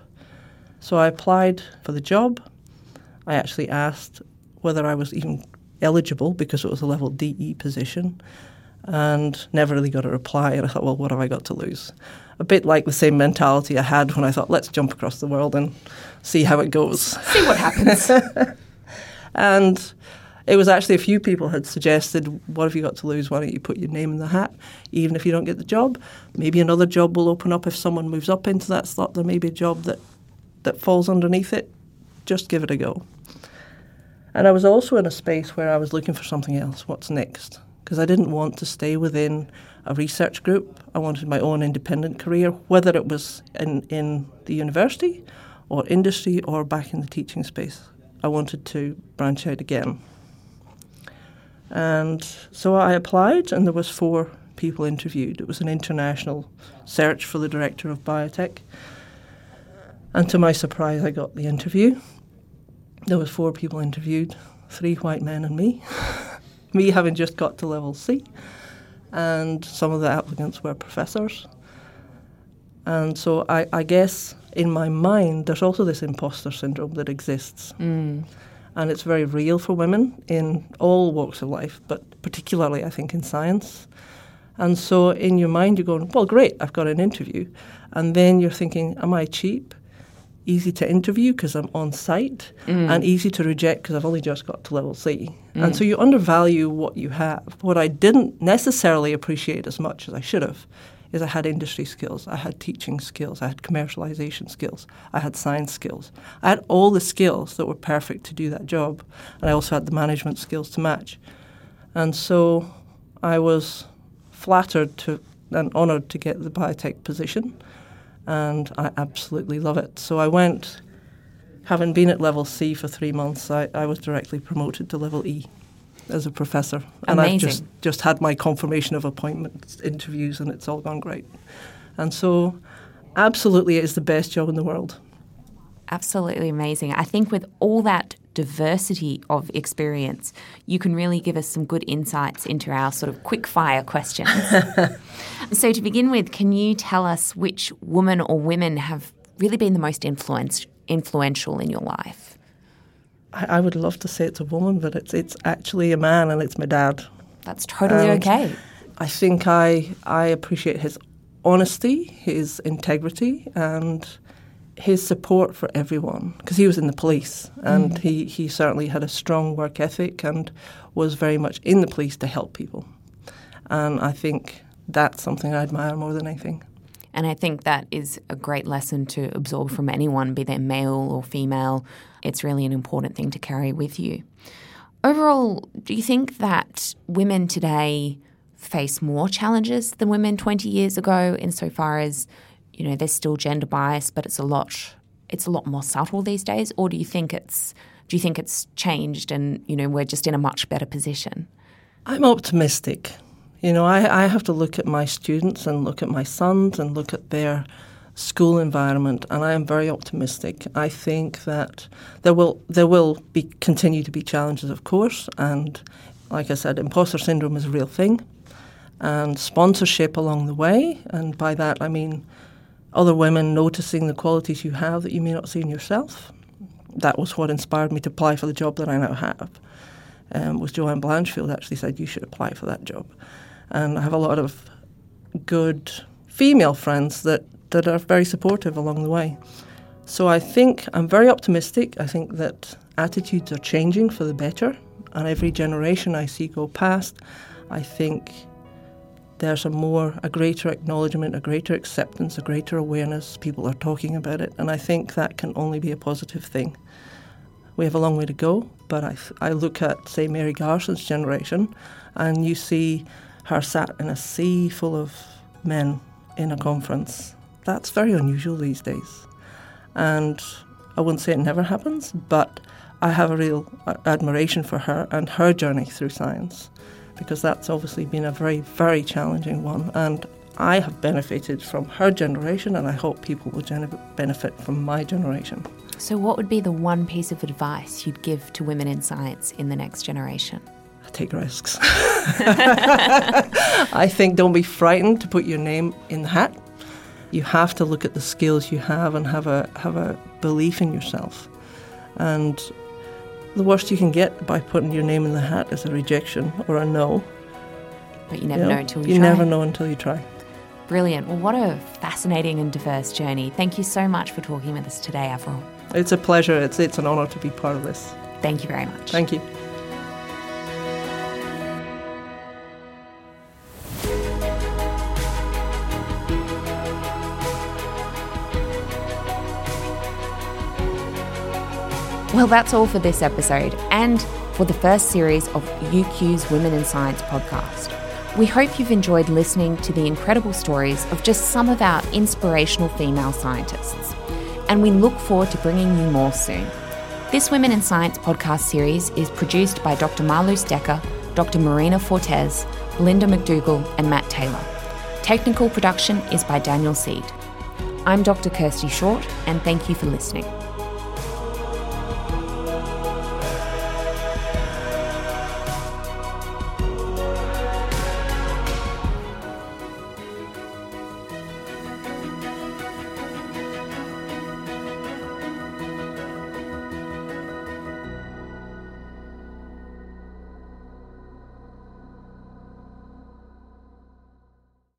So 0.79 0.97
I 0.97 1.07
applied 1.07 1.63
for 1.83 1.93
the 1.93 2.01
job. 2.01 2.39
I 3.25 3.35
actually 3.35 3.69
asked 3.69 4.21
whether 4.61 4.85
I 4.85 4.93
was 4.93 5.13
even 5.13 5.43
eligible 5.81 6.33
because 6.33 6.63
it 6.63 6.71
was 6.71 6.81
a 6.81 6.85
level 6.85 7.09
DE 7.09 7.55
position 7.55 8.21
and 8.85 9.47
never 9.51 9.73
really 9.73 9.89
got 9.89 10.05
a 10.05 10.09
reply. 10.09 10.53
And 10.53 10.65
I 10.65 10.69
thought, 10.69 10.83
well, 10.83 10.95
what 10.95 11.11
have 11.11 11.19
I 11.19 11.27
got 11.27 11.45
to 11.45 11.53
lose? 11.53 11.91
A 12.39 12.43
bit 12.43 12.65
like 12.65 12.85
the 12.85 12.91
same 12.91 13.17
mentality 13.17 13.77
I 13.77 13.81
had 13.81 14.15
when 14.15 14.25
I 14.25 14.31
thought, 14.31 14.49
let's 14.49 14.67
jump 14.67 14.93
across 14.93 15.19
the 15.19 15.27
world 15.27 15.55
and 15.55 15.73
see 16.21 16.43
how 16.43 16.59
it 16.59 16.69
goes. 16.69 17.01
See 17.01 17.45
what 17.47 17.57
happens. 17.57 18.11
and 19.35 19.93
it 20.45 20.57
was 20.57 20.67
actually 20.67 20.95
a 20.95 20.99
few 20.99 21.19
people 21.19 21.49
had 21.49 21.65
suggested, 21.65 22.27
what 22.47 22.65
have 22.65 22.75
you 22.75 22.81
got 22.81 22.97
to 22.97 23.07
lose? 23.07 23.31
Why 23.31 23.39
don't 23.39 23.53
you 23.53 23.59
put 23.59 23.77
your 23.77 23.89
name 23.89 24.11
in 24.11 24.19
the 24.19 24.27
hat, 24.27 24.53
even 24.91 25.15
if 25.15 25.25
you 25.25 25.31
don't 25.31 25.45
get 25.45 25.57
the 25.57 25.63
job? 25.63 25.99
Maybe 26.37 26.59
another 26.59 26.85
job 26.85 27.17
will 27.17 27.29
open 27.29 27.51
up 27.51 27.65
if 27.65 27.75
someone 27.75 28.09
moves 28.09 28.29
up 28.29 28.47
into 28.47 28.67
that 28.67 28.87
slot. 28.87 29.15
There 29.15 29.23
may 29.23 29.39
be 29.39 29.47
a 29.47 29.51
job 29.51 29.83
that, 29.83 29.99
that 30.63 30.79
falls 30.79 31.09
underneath 31.09 31.53
it. 31.53 31.71
Just 32.25 32.49
give 32.49 32.63
it 32.63 32.71
a 32.71 32.77
go. 32.77 33.03
And 34.35 34.49
I 34.49 34.51
was 34.51 34.65
also 34.65 34.97
in 34.97 35.05
a 35.05 35.11
space 35.11 35.55
where 35.55 35.71
I 35.71 35.77
was 35.77 35.93
looking 35.93 36.13
for 36.13 36.25
something 36.25 36.57
else. 36.57 36.89
What's 36.89 37.09
next? 37.09 37.61
Because 37.83 37.99
I 37.99 38.05
didn't 38.05 38.31
want 38.31 38.57
to 38.57 38.65
stay 38.65 38.97
within 38.97 39.49
a 39.85 39.93
research 39.93 40.43
group. 40.43 40.77
I 40.93 40.99
wanted 40.99 41.29
my 41.29 41.39
own 41.39 41.63
independent 41.63 42.19
career, 42.19 42.51
whether 42.67 42.93
it 42.93 43.07
was 43.07 43.41
in, 43.57 43.83
in 43.83 44.29
the 44.43 44.53
university 44.53 45.23
or 45.69 45.87
industry 45.87 46.41
or 46.41 46.65
back 46.65 46.93
in 46.93 46.99
the 46.99 47.07
teaching 47.07 47.45
space. 47.45 47.81
I 48.23 48.27
wanted 48.27 48.65
to 48.65 49.01
branch 49.15 49.47
out 49.47 49.61
again. 49.61 50.01
And 51.69 52.21
so 52.51 52.75
I 52.75 52.91
applied, 52.91 53.53
and 53.53 53.65
there 53.65 53.73
was 53.73 53.89
four 53.89 54.29
people 54.57 54.83
interviewed. 54.83 55.39
It 55.39 55.47
was 55.47 55.61
an 55.61 55.69
international 55.69 56.51
search 56.83 57.23
for 57.23 57.37
the 57.37 57.47
director 57.47 57.89
of 57.89 58.03
biotech. 58.03 58.57
And 60.13 60.29
to 60.29 60.37
my 60.37 60.51
surprise, 60.51 61.05
I 61.05 61.11
got 61.11 61.35
the 61.35 61.45
interview. 61.45 62.01
There 63.07 63.17
was 63.17 63.29
four 63.29 63.51
people 63.51 63.79
interviewed, 63.79 64.35
three 64.69 64.95
white 64.95 65.21
men 65.21 65.45
and 65.45 65.55
me. 65.55 65.81
me 66.73 66.89
having 66.89 67.15
just 67.15 67.37
got 67.37 67.57
to 67.59 67.67
level 67.67 67.93
C, 67.93 68.23
and 69.11 69.63
some 69.63 69.91
of 69.91 70.01
the 70.01 70.09
applicants 70.09 70.63
were 70.63 70.73
professors. 70.73 71.47
And 72.85 73.17
so 73.17 73.45
I, 73.49 73.65
I 73.73 73.83
guess 73.83 74.35
in 74.53 74.69
my 74.69 74.89
mind, 74.89 75.45
there's 75.45 75.61
also 75.61 75.83
this 75.83 76.03
imposter 76.03 76.51
syndrome 76.51 76.93
that 76.93 77.09
exists. 77.09 77.73
Mm 77.79 78.25
and 78.75 78.91
it's 78.91 79.03
very 79.03 79.25
real 79.25 79.57
for 79.57 79.73
women 79.73 80.21
in 80.27 80.65
all 80.79 81.13
walks 81.13 81.41
of 81.41 81.49
life, 81.49 81.79
but 81.87 82.21
particularly, 82.21 82.83
I 82.83 82.89
think, 82.89 83.13
in 83.13 83.23
science. 83.23 83.87
And 84.57 84.77
so 84.77 85.11
in 85.11 85.37
your 85.37 85.49
mind, 85.49 85.77
you're 85.77 85.85
going, 85.85 86.09
well, 86.09 86.25
great, 86.25 86.55
I've 86.59 86.73
got 86.73 86.87
an 86.87 86.99
interview. 86.99 87.47
And 87.93 88.15
then 88.15 88.39
you're 88.39 88.51
thinking, 88.51 88.97
am 88.97 89.13
I 89.13 89.25
cheap? 89.25 89.73
Easy 90.45 90.71
to 90.73 90.89
interview 90.89 91.31
because 91.31 91.55
I'm 91.55 91.69
on 91.73 91.91
site, 91.91 92.51
mm. 92.67 92.89
and 92.89 93.03
easy 93.03 93.31
to 93.31 93.43
reject 93.43 93.81
because 93.81 93.95
I've 93.95 94.05
only 94.05 94.21
just 94.21 94.45
got 94.45 94.63
to 94.65 94.73
level 94.75 94.93
C. 94.93 95.35
Mm. 95.55 95.63
And 95.63 95.75
so 95.75 95.83
you 95.83 95.97
undervalue 95.97 96.69
what 96.69 96.95
you 96.95 97.09
have. 97.09 97.57
What 97.61 97.77
I 97.77 97.87
didn't 97.87 98.41
necessarily 98.41 99.11
appreciate 99.11 99.65
as 99.65 99.79
much 99.79 100.07
as 100.07 100.13
I 100.13 100.21
should 100.21 100.43
have 100.43 100.67
is 101.11 101.21
I 101.21 101.27
had 101.27 101.45
industry 101.45 101.85
skills, 101.85 102.27
I 102.27 102.35
had 102.35 102.59
teaching 102.59 102.99
skills, 102.99 103.41
I 103.41 103.47
had 103.47 103.61
commercialization 103.61 104.49
skills, 104.49 104.85
I 105.13 105.19
had 105.19 105.35
science 105.35 105.71
skills. 105.71 106.11
I 106.43 106.49
had 106.49 106.65
all 106.67 106.91
the 106.91 106.99
skills 106.99 107.57
that 107.57 107.65
were 107.65 107.75
perfect 107.75 108.25
to 108.25 108.33
do 108.33 108.49
that 108.49 108.65
job, 108.65 109.01
and 109.41 109.49
I 109.49 109.53
also 109.53 109.75
had 109.75 109.85
the 109.85 109.93
management 109.93 110.37
skills 110.37 110.69
to 110.71 110.81
match. 110.81 111.17
And 111.93 112.15
so 112.15 112.73
I 113.23 113.39
was 113.39 113.85
flattered 114.31 114.97
to 114.97 115.21
and 115.51 115.73
honoured 115.73 116.09
to 116.09 116.17
get 116.17 116.43
the 116.43 116.51
biotech 116.51 117.03
position, 117.03 117.55
and 118.27 118.71
I 118.77 118.91
absolutely 118.97 119.59
love 119.59 119.77
it. 119.77 119.99
So 119.99 120.19
I 120.19 120.27
went, 120.27 120.81
having 121.65 121.93
been 121.93 122.09
at 122.09 122.21
level 122.21 122.45
C 122.45 122.73
for 122.73 122.87
three 122.87 123.11
months, 123.11 123.51
I, 123.51 123.69
I 123.73 123.85
was 123.85 123.99
directly 123.99 124.39
promoted 124.39 124.89
to 124.89 124.97
level 124.97 125.25
E 125.25 125.45
as 126.09 126.25
a 126.25 126.31
professor. 126.31 126.83
And 127.07 127.19
Amazing. 127.19 127.35
I've 127.35 127.41
just, 127.41 127.63
just 127.81 128.01
had 128.01 128.21
my 128.21 128.35
confirmation 128.35 128.95
of 128.95 129.05
appointments, 129.05 129.79
interviews, 129.81 130.39
and 130.39 130.49
it's 130.49 130.67
all 130.67 130.81
gone 130.81 130.99
great. 130.99 131.25
And 131.97 132.13
so, 132.13 132.59
absolutely, 133.15 133.77
it 133.77 133.83
is 133.83 133.95
the 133.95 134.01
best 134.01 134.31
job 134.31 134.49
in 134.49 134.55
the 134.55 134.63
world. 134.63 134.99
Absolutely 135.91 136.49
amazing. 136.49 136.93
I 136.93 137.03
think 137.03 137.31
with 137.31 137.45
all 137.59 137.81
that 137.83 138.15
diversity 138.35 139.23
of 139.31 139.49
experience, 139.55 140.31
you 140.67 140.77
can 140.77 140.93
really 140.93 141.19
give 141.19 141.35
us 141.35 141.47
some 141.47 141.65
good 141.65 141.83
insights 141.87 142.45
into 142.45 142.69
our 142.69 142.91
sort 142.91 143.09
of 143.09 143.23
quick 143.23 143.47
fire 143.47 143.81
questions. 143.81 144.29
so, 145.51 145.71
to 145.71 145.81
begin 145.81 146.11
with, 146.11 146.31
can 146.31 146.51
you 146.51 146.75
tell 146.75 147.05
us 147.07 147.35
which 147.35 147.71
woman 147.81 148.21
or 148.21 148.39
women 148.39 148.77
have 148.77 149.11
really 149.39 149.57
been 149.57 149.73
the 149.73 149.79
most 149.79 150.05
influential 150.05 151.59
in 151.59 151.71
your 151.71 151.81
life? 151.81 152.37
I, 153.33 153.57
I, 153.57 153.59
would 153.59 153.75
love 153.75 153.97
to 153.99 154.07
say 154.07 154.25
it's 154.25 154.39
a 154.39 154.45
woman, 154.45 154.79
but 154.79 154.95
it's 154.95 155.13
it's 155.13 155.35
actually 155.45 155.91
a 155.91 155.97
man, 155.97 156.29
and 156.29 156.43
it's 156.43 156.57
my 156.59 156.67
dad. 156.67 157.03
That's 157.43 157.65
totally 157.65 158.09
and 158.09 158.23
okay. 158.23 158.55
I 158.99 159.07
think 159.07 159.47
I 159.47 159.89
I 160.03 160.27
appreciate 160.27 160.77
his 160.77 160.99
honesty, 161.43 162.05
his 162.05 162.59
integrity, 162.59 163.47
and 163.55 164.07
his 164.77 165.05
support 165.05 165.55
for 165.55 165.69
everyone 165.73 166.33
because 166.37 166.57
he 166.57 166.67
was 166.67 166.77
in 166.77 166.87
the 166.87 166.93
police 166.93 167.49
and 167.63 167.91
mm. 167.91 167.97
he, 167.99 168.25
he 168.25 168.47
certainly 168.47 168.87
had 168.87 169.03
a 169.03 169.07
strong 169.07 169.55
work 169.55 169.79
ethic 169.79 170.23
and 170.23 170.51
was 170.95 171.13
very 171.13 171.37
much 171.37 171.59
in 171.63 171.81
the 171.81 171.87
police 171.87 172.17
to 172.17 172.27
help 172.27 172.53
people. 172.53 172.85
And 173.69 173.99
I 173.99 174.11
think 174.11 174.63
that's 174.87 175.23
something 175.23 175.53
I 175.53 175.63
admire 175.63 175.95
more 175.95 176.13
than 176.13 176.27
anything. 176.27 176.63
And 177.13 177.25
I 177.25 177.33
think 177.33 177.63
that 177.63 177.87
is 177.91 178.19
a 178.29 178.35
great 178.35 178.67
lesson 178.67 179.05
to 179.07 179.33
absorb 179.33 179.71
from 179.71 179.87
anyone, 179.87 180.33
be 180.33 180.43
they 180.43 180.57
male 180.57 181.09
or 181.11 181.23
female. 181.23 181.85
It's 182.21 182.43
really 182.43 182.65
an 182.65 182.73
important 182.73 183.15
thing 183.15 183.31
to 183.31 183.39
carry 183.39 183.71
with 183.71 183.97
you. 183.99 184.23
Overall, 185.03 185.69
do 185.83 185.93
you 185.93 186.03
think 186.03 186.39
that 186.39 186.93
women 187.07 187.47
today 187.47 188.17
face 188.57 189.01
more 189.01 189.29
challenges 189.29 189.91
than 189.91 190.09
women 190.09 190.35
20 190.35 190.67
years 190.67 190.97
ago 190.97 191.37
insofar 191.39 191.99
as, 191.99 192.27
you 192.77 192.87
know, 192.87 192.95
there's 192.95 193.13
still 193.13 193.37
gender 193.37 193.65
bias, 193.65 194.09
but 194.11 194.25
it's 194.25 194.39
a 194.39 194.43
lot 194.43 194.95
it's 195.29 195.45
a 195.45 195.51
lot 195.51 195.65
more 195.65 195.83
subtle 195.83 196.21
these 196.21 196.43
days? 196.43 196.71
Or 196.77 196.89
do 196.89 196.97
you 196.97 197.05
think 197.05 197.33
it's 197.33 197.73
do 198.07 198.15
you 198.15 198.21
think 198.21 198.37
it's 198.37 198.67
changed 198.75 199.31
and, 199.31 199.63
you 199.67 199.75
know, 199.75 199.89
we're 199.89 200.05
just 200.05 200.27
in 200.27 200.35
a 200.35 200.37
much 200.37 200.69
better 200.69 200.85
position? 200.85 201.47
I'm 202.05 202.23
optimistic. 202.23 203.11
You 203.61 203.73
know, 203.73 203.85
I, 203.85 204.23
I 204.23 204.27
have 204.27 204.43
to 204.43 204.53
look 204.53 204.77
at 204.77 204.85
my 204.85 205.05
students 205.05 205.65
and 205.65 205.83
look 205.83 206.03
at 206.03 206.09
my 206.09 206.21
sons 206.21 206.77
and 206.77 206.93
look 206.93 207.13
at 207.13 207.31
their 207.31 207.65
school 208.13 208.59
environment, 208.59 209.25
and 209.29 209.43
I 209.43 209.53
am 209.53 209.65
very 209.65 209.89
optimistic. 209.89 210.67
I 210.75 210.87
think 210.87 211.43
that 211.45 211.87
there 212.21 212.33
will 212.33 212.61
there 212.69 212.87
will 212.87 213.15
be 213.33 213.43
continue 213.59 214.03
to 214.03 214.11
be 214.11 214.21
challenges, 214.21 214.69
of 214.69 214.83
course, 214.83 215.27
and 215.37 215.81
like 216.29 216.49
I 216.51 216.53
said, 216.53 216.79
imposter 216.79 217.17
syndrome 217.17 217.57
is 217.57 217.65
a 217.65 217.69
real 217.69 217.87
thing, 217.87 218.21
and 219.01 219.37
sponsorship 219.37 220.15
along 220.15 220.45
the 220.45 220.53
way, 220.53 221.01
and 221.07 221.37
by 221.37 221.55
that 221.55 221.81
I 221.81 221.87
mean 221.87 222.25
other 222.95 223.13
women 223.13 223.53
noticing 223.53 224.07
the 224.07 224.13
qualities 224.13 224.65
you 224.65 224.71
have 224.71 225.03
that 225.03 225.11
you 225.11 225.21
may 225.21 225.33
not 225.33 225.49
see 225.49 225.61
in 225.61 225.69
yourself. 225.69 226.31
That 226.95 227.19
was 227.19 227.37
what 227.37 227.49
inspired 227.49 227.91
me 227.91 227.99
to 228.01 228.09
apply 228.09 228.37
for 228.37 228.45
the 228.45 228.53
job 228.53 228.77
that 228.77 228.87
I 228.87 228.97
now 228.97 229.13
have. 229.13 229.49
Um, 230.31 230.59
was 230.59 230.71
Joanne 230.71 231.01
Blanchfield 231.01 231.53
actually 231.53 231.77
said 231.77 231.99
you 231.99 232.07
should 232.07 232.23
apply 232.23 232.51
for 232.51 232.65
that 232.65 232.83
job 232.83 233.05
and 233.71 233.97
I 233.97 234.01
have 234.01 234.13
a 234.13 234.17
lot 234.17 234.39
of 234.39 234.69
good 235.45 235.91
female 236.27 236.73
friends 236.73 237.23
that, 237.23 237.43
that 237.71 237.87
are 237.87 237.99
very 237.99 238.25
supportive 238.25 238.77
along 238.77 239.03
the 239.03 239.09
way. 239.09 239.37
So 240.05 240.27
I 240.27 240.39
think 240.39 240.87
I'm 240.93 241.07
very 241.07 241.29
optimistic. 241.29 241.99
I 241.99 242.05
think 242.05 242.35
that 242.35 242.75
attitudes 242.97 243.51
are 243.51 243.57
changing 243.57 244.09
for 244.11 244.23
the 244.23 244.33
better, 244.33 244.77
and 245.13 245.27
every 245.27 245.51
generation 245.51 246.13
I 246.13 246.25
see 246.27 246.47
go 246.47 246.67
past, 246.67 247.17
I 247.71 247.81
think 247.81 248.31
there's 249.39 249.65
a 249.65 249.69
more, 249.69 250.17
a 250.23 250.29
greater 250.29 250.69
acknowledgement, 250.69 251.35
a 251.35 251.39
greater 251.39 251.73
acceptance, 251.73 252.37
a 252.37 252.41
greater 252.41 252.77
awareness. 252.77 253.37
People 253.37 253.67
are 253.67 253.73
talking 253.73 254.15
about 254.15 254.41
it, 254.41 254.53
and 254.57 254.71
I 254.71 254.77
think 254.77 255.15
that 255.15 255.37
can 255.37 255.51
only 255.55 255.79
be 255.79 255.91
a 255.91 255.97
positive 255.97 256.43
thing. 256.43 256.77
We 257.75 257.85
have 257.85 257.95
a 257.95 257.99
long 257.99 258.15
way 258.15 258.25
to 258.25 258.33
go, 258.33 258.69
but 258.87 259.03
I, 259.03 259.17
I 259.41 259.49
look 259.51 259.81
at, 259.81 260.07
say, 260.07 260.27
Mary 260.27 260.53
Garson's 260.53 261.03
generation, 261.03 261.75
and 262.15 262.45
you 262.45 262.55
see 262.55 263.05
her 263.45 263.61
sat 263.61 263.93
in 263.99 264.07
a 264.07 264.15
sea 264.15 264.69
full 264.69 264.95
of 264.95 265.13
men 265.63 265.99
in 266.37 266.51
a 266.51 266.57
conference. 266.57 267.35
That's 267.65 267.89
very 267.89 268.13
unusual 268.13 268.55
these 268.55 268.81
days. 268.81 269.27
And 269.95 270.41
I 270.97 271.01
wouldn't 271.01 271.21
say 271.21 271.33
it 271.33 271.39
never 271.39 271.63
happens, 271.63 272.11
but 272.13 272.61
I 273.01 273.11
have 273.11 273.31
a 273.31 273.37
real 273.37 273.71
uh, 273.85 273.95
admiration 274.05 274.63
for 274.63 274.79
her 274.79 275.07
and 275.11 275.27
her 275.29 275.51
journey 275.51 275.85
through 275.85 276.09
science 276.09 276.69
because 277.17 277.41
that's 277.41 277.69
obviously 277.69 278.05
been 278.05 278.25
a 278.25 278.31
very, 278.31 278.61
very 278.61 279.03
challenging 279.03 279.63
one. 279.63 279.91
And 279.93 280.25
I 280.57 280.79
have 280.79 281.01
benefited 281.01 281.61
from 281.61 281.85
her 281.85 282.11
generation, 282.11 282.75
and 282.75 282.87
I 282.87 282.91
hope 282.91 283.21
people 283.21 283.51
will 283.51 283.61
gen- 283.61 283.99
benefit 284.15 284.59
from 284.61 284.83
my 284.83 285.03
generation. 285.03 285.65
So, 285.97 286.17
what 286.17 286.37
would 286.37 286.49
be 286.49 286.59
the 286.59 286.71
one 286.71 287.05
piece 287.05 287.31
of 287.31 287.43
advice 287.43 288.05
you'd 288.05 288.21
give 288.21 288.51
to 288.53 288.63
women 288.63 288.87
in 288.87 289.01
science 289.01 289.51
in 289.53 289.69
the 289.69 289.75
next 289.75 290.03
generation? 290.03 290.61
Take 291.11 291.33
risks. 291.33 291.77
I 291.81 294.09
think 294.11 294.35
don't 294.35 294.51
be 294.51 294.63
frightened 294.63 295.21
to 295.21 295.27
put 295.27 295.45
your 295.45 295.59
name 295.59 295.95
in 296.09 296.23
the 296.23 296.27
hat. 296.27 296.57
You 297.31 297.41
have 297.43 297.73
to 297.75 297.85
look 297.85 298.03
at 298.03 298.13
the 298.13 298.21
skills 298.21 298.71
you 298.71 298.79
have 298.79 299.15
and 299.15 299.25
have 299.25 299.47
a 299.47 299.69
have 299.77 299.95
a 299.95 300.19
belief 300.41 300.81
in 300.81 300.93
yourself. 300.93 301.47
And 302.17 302.59
the 303.55 303.63
worst 303.63 303.89
you 303.91 303.97
can 303.97 304.11
get 304.11 304.45
by 304.45 304.59
putting 304.59 304.91
your 304.91 305.03
name 305.03 305.25
in 305.25 305.33
the 305.33 305.41
hat 305.41 305.71
is 305.71 305.85
a 305.85 305.91
rejection 305.91 306.51
or 306.67 306.77
a 306.77 306.85
no. 306.85 307.23
But 308.29 308.41
you 308.41 308.47
never 308.47 308.63
You 308.63 308.67
know, 308.69 308.75
know, 308.75 308.81
until 308.81 309.01
you, 309.07 309.13
you 309.13 309.19
try. 309.19 309.27
You 309.27 309.33
never 309.33 309.45
know 309.45 309.61
until 309.61 309.87
you 309.87 309.95
try. 309.95 310.23
Brilliant. 310.87 311.27
Well, 311.27 311.37
what 311.37 311.55
a 311.55 311.77
fascinating 311.99 312.59
and 312.59 312.71
diverse 312.71 313.11
journey. 313.11 313.49
Thank 313.51 313.77
you 313.77 313.83
so 313.83 314.07
much 314.07 314.31
for 314.31 314.41
talking 314.41 314.73
with 314.73 314.85
us 314.85 314.99
today, 314.99 315.27
Avril. 315.27 315.61
It's 315.93 316.11
a 316.11 316.17
pleasure. 316.17 316.59
It's 316.59 316.79
it's 316.79 316.97
an 316.97 317.07
honour 317.07 317.27
to 317.27 317.39
be 317.39 317.49
part 317.49 317.75
of 317.75 317.83
this. 317.83 318.13
Thank 318.41 318.63
you 318.63 318.67
very 318.67 318.85
much. 318.85 319.11
Thank 319.11 319.31
you. 319.31 319.41
Well, 332.35 332.47
that's 332.47 332.73
all 332.73 332.85
for 332.85 332.99
this 332.99 333.21
episode 333.21 333.73
and 333.91 334.21
for 334.55 334.65
the 334.65 334.73
first 334.73 335.09
series 335.09 335.47
of 335.49 335.63
UQ's 335.79 336.51
Women 336.51 336.73
in 336.73 336.83
Science 336.83 337.21
podcast. 337.21 337.87
We 338.37 338.45
hope 338.45 338.77
you've 338.77 338.91
enjoyed 338.91 339.29
listening 339.29 339.77
to 339.77 339.93
the 339.93 340.05
incredible 340.05 340.51
stories 340.51 341.09
of 341.13 341.23
just 341.23 341.51
some 341.51 341.69
of 341.69 341.81
our 341.81 342.05
inspirational 342.11 342.89
female 342.89 343.31
scientists. 343.31 344.13
And 344.67 344.81
we 344.81 344.91
look 344.91 345.17
forward 345.17 345.49
to 345.51 345.57
bringing 345.59 345.97
you 345.97 346.11
more 346.11 346.33
soon. 346.33 346.67
This 347.31 347.51
Women 347.51 347.71
in 347.71 347.81
Science 347.81 348.17
podcast 348.17 348.63
series 348.63 349.11
is 349.11 349.29
produced 349.29 349.81
by 349.81 349.95
Dr. 349.95 350.23
Marluz 350.23 350.67
Decker, 350.67 351.01
Dr. 351.35 351.59
Marina 351.59 351.99
Fortes, 351.99 352.65
Linda 352.99 353.27
McDougall, 353.27 353.89
and 353.97 354.09
Matt 354.09 354.29
Taylor. 354.29 354.63
Technical 355.23 355.69
production 355.69 356.17
is 356.33 356.43
by 356.43 356.59
Daniel 356.59 356.95
Seed. 356.95 357.23
I'm 358.05 358.23
Dr. 358.23 358.49
Kirsty 358.49 358.89
Short, 358.89 359.25
and 359.47 359.61
thank 359.61 359.87
you 359.87 359.95
for 359.95 360.07
listening. 360.07 360.43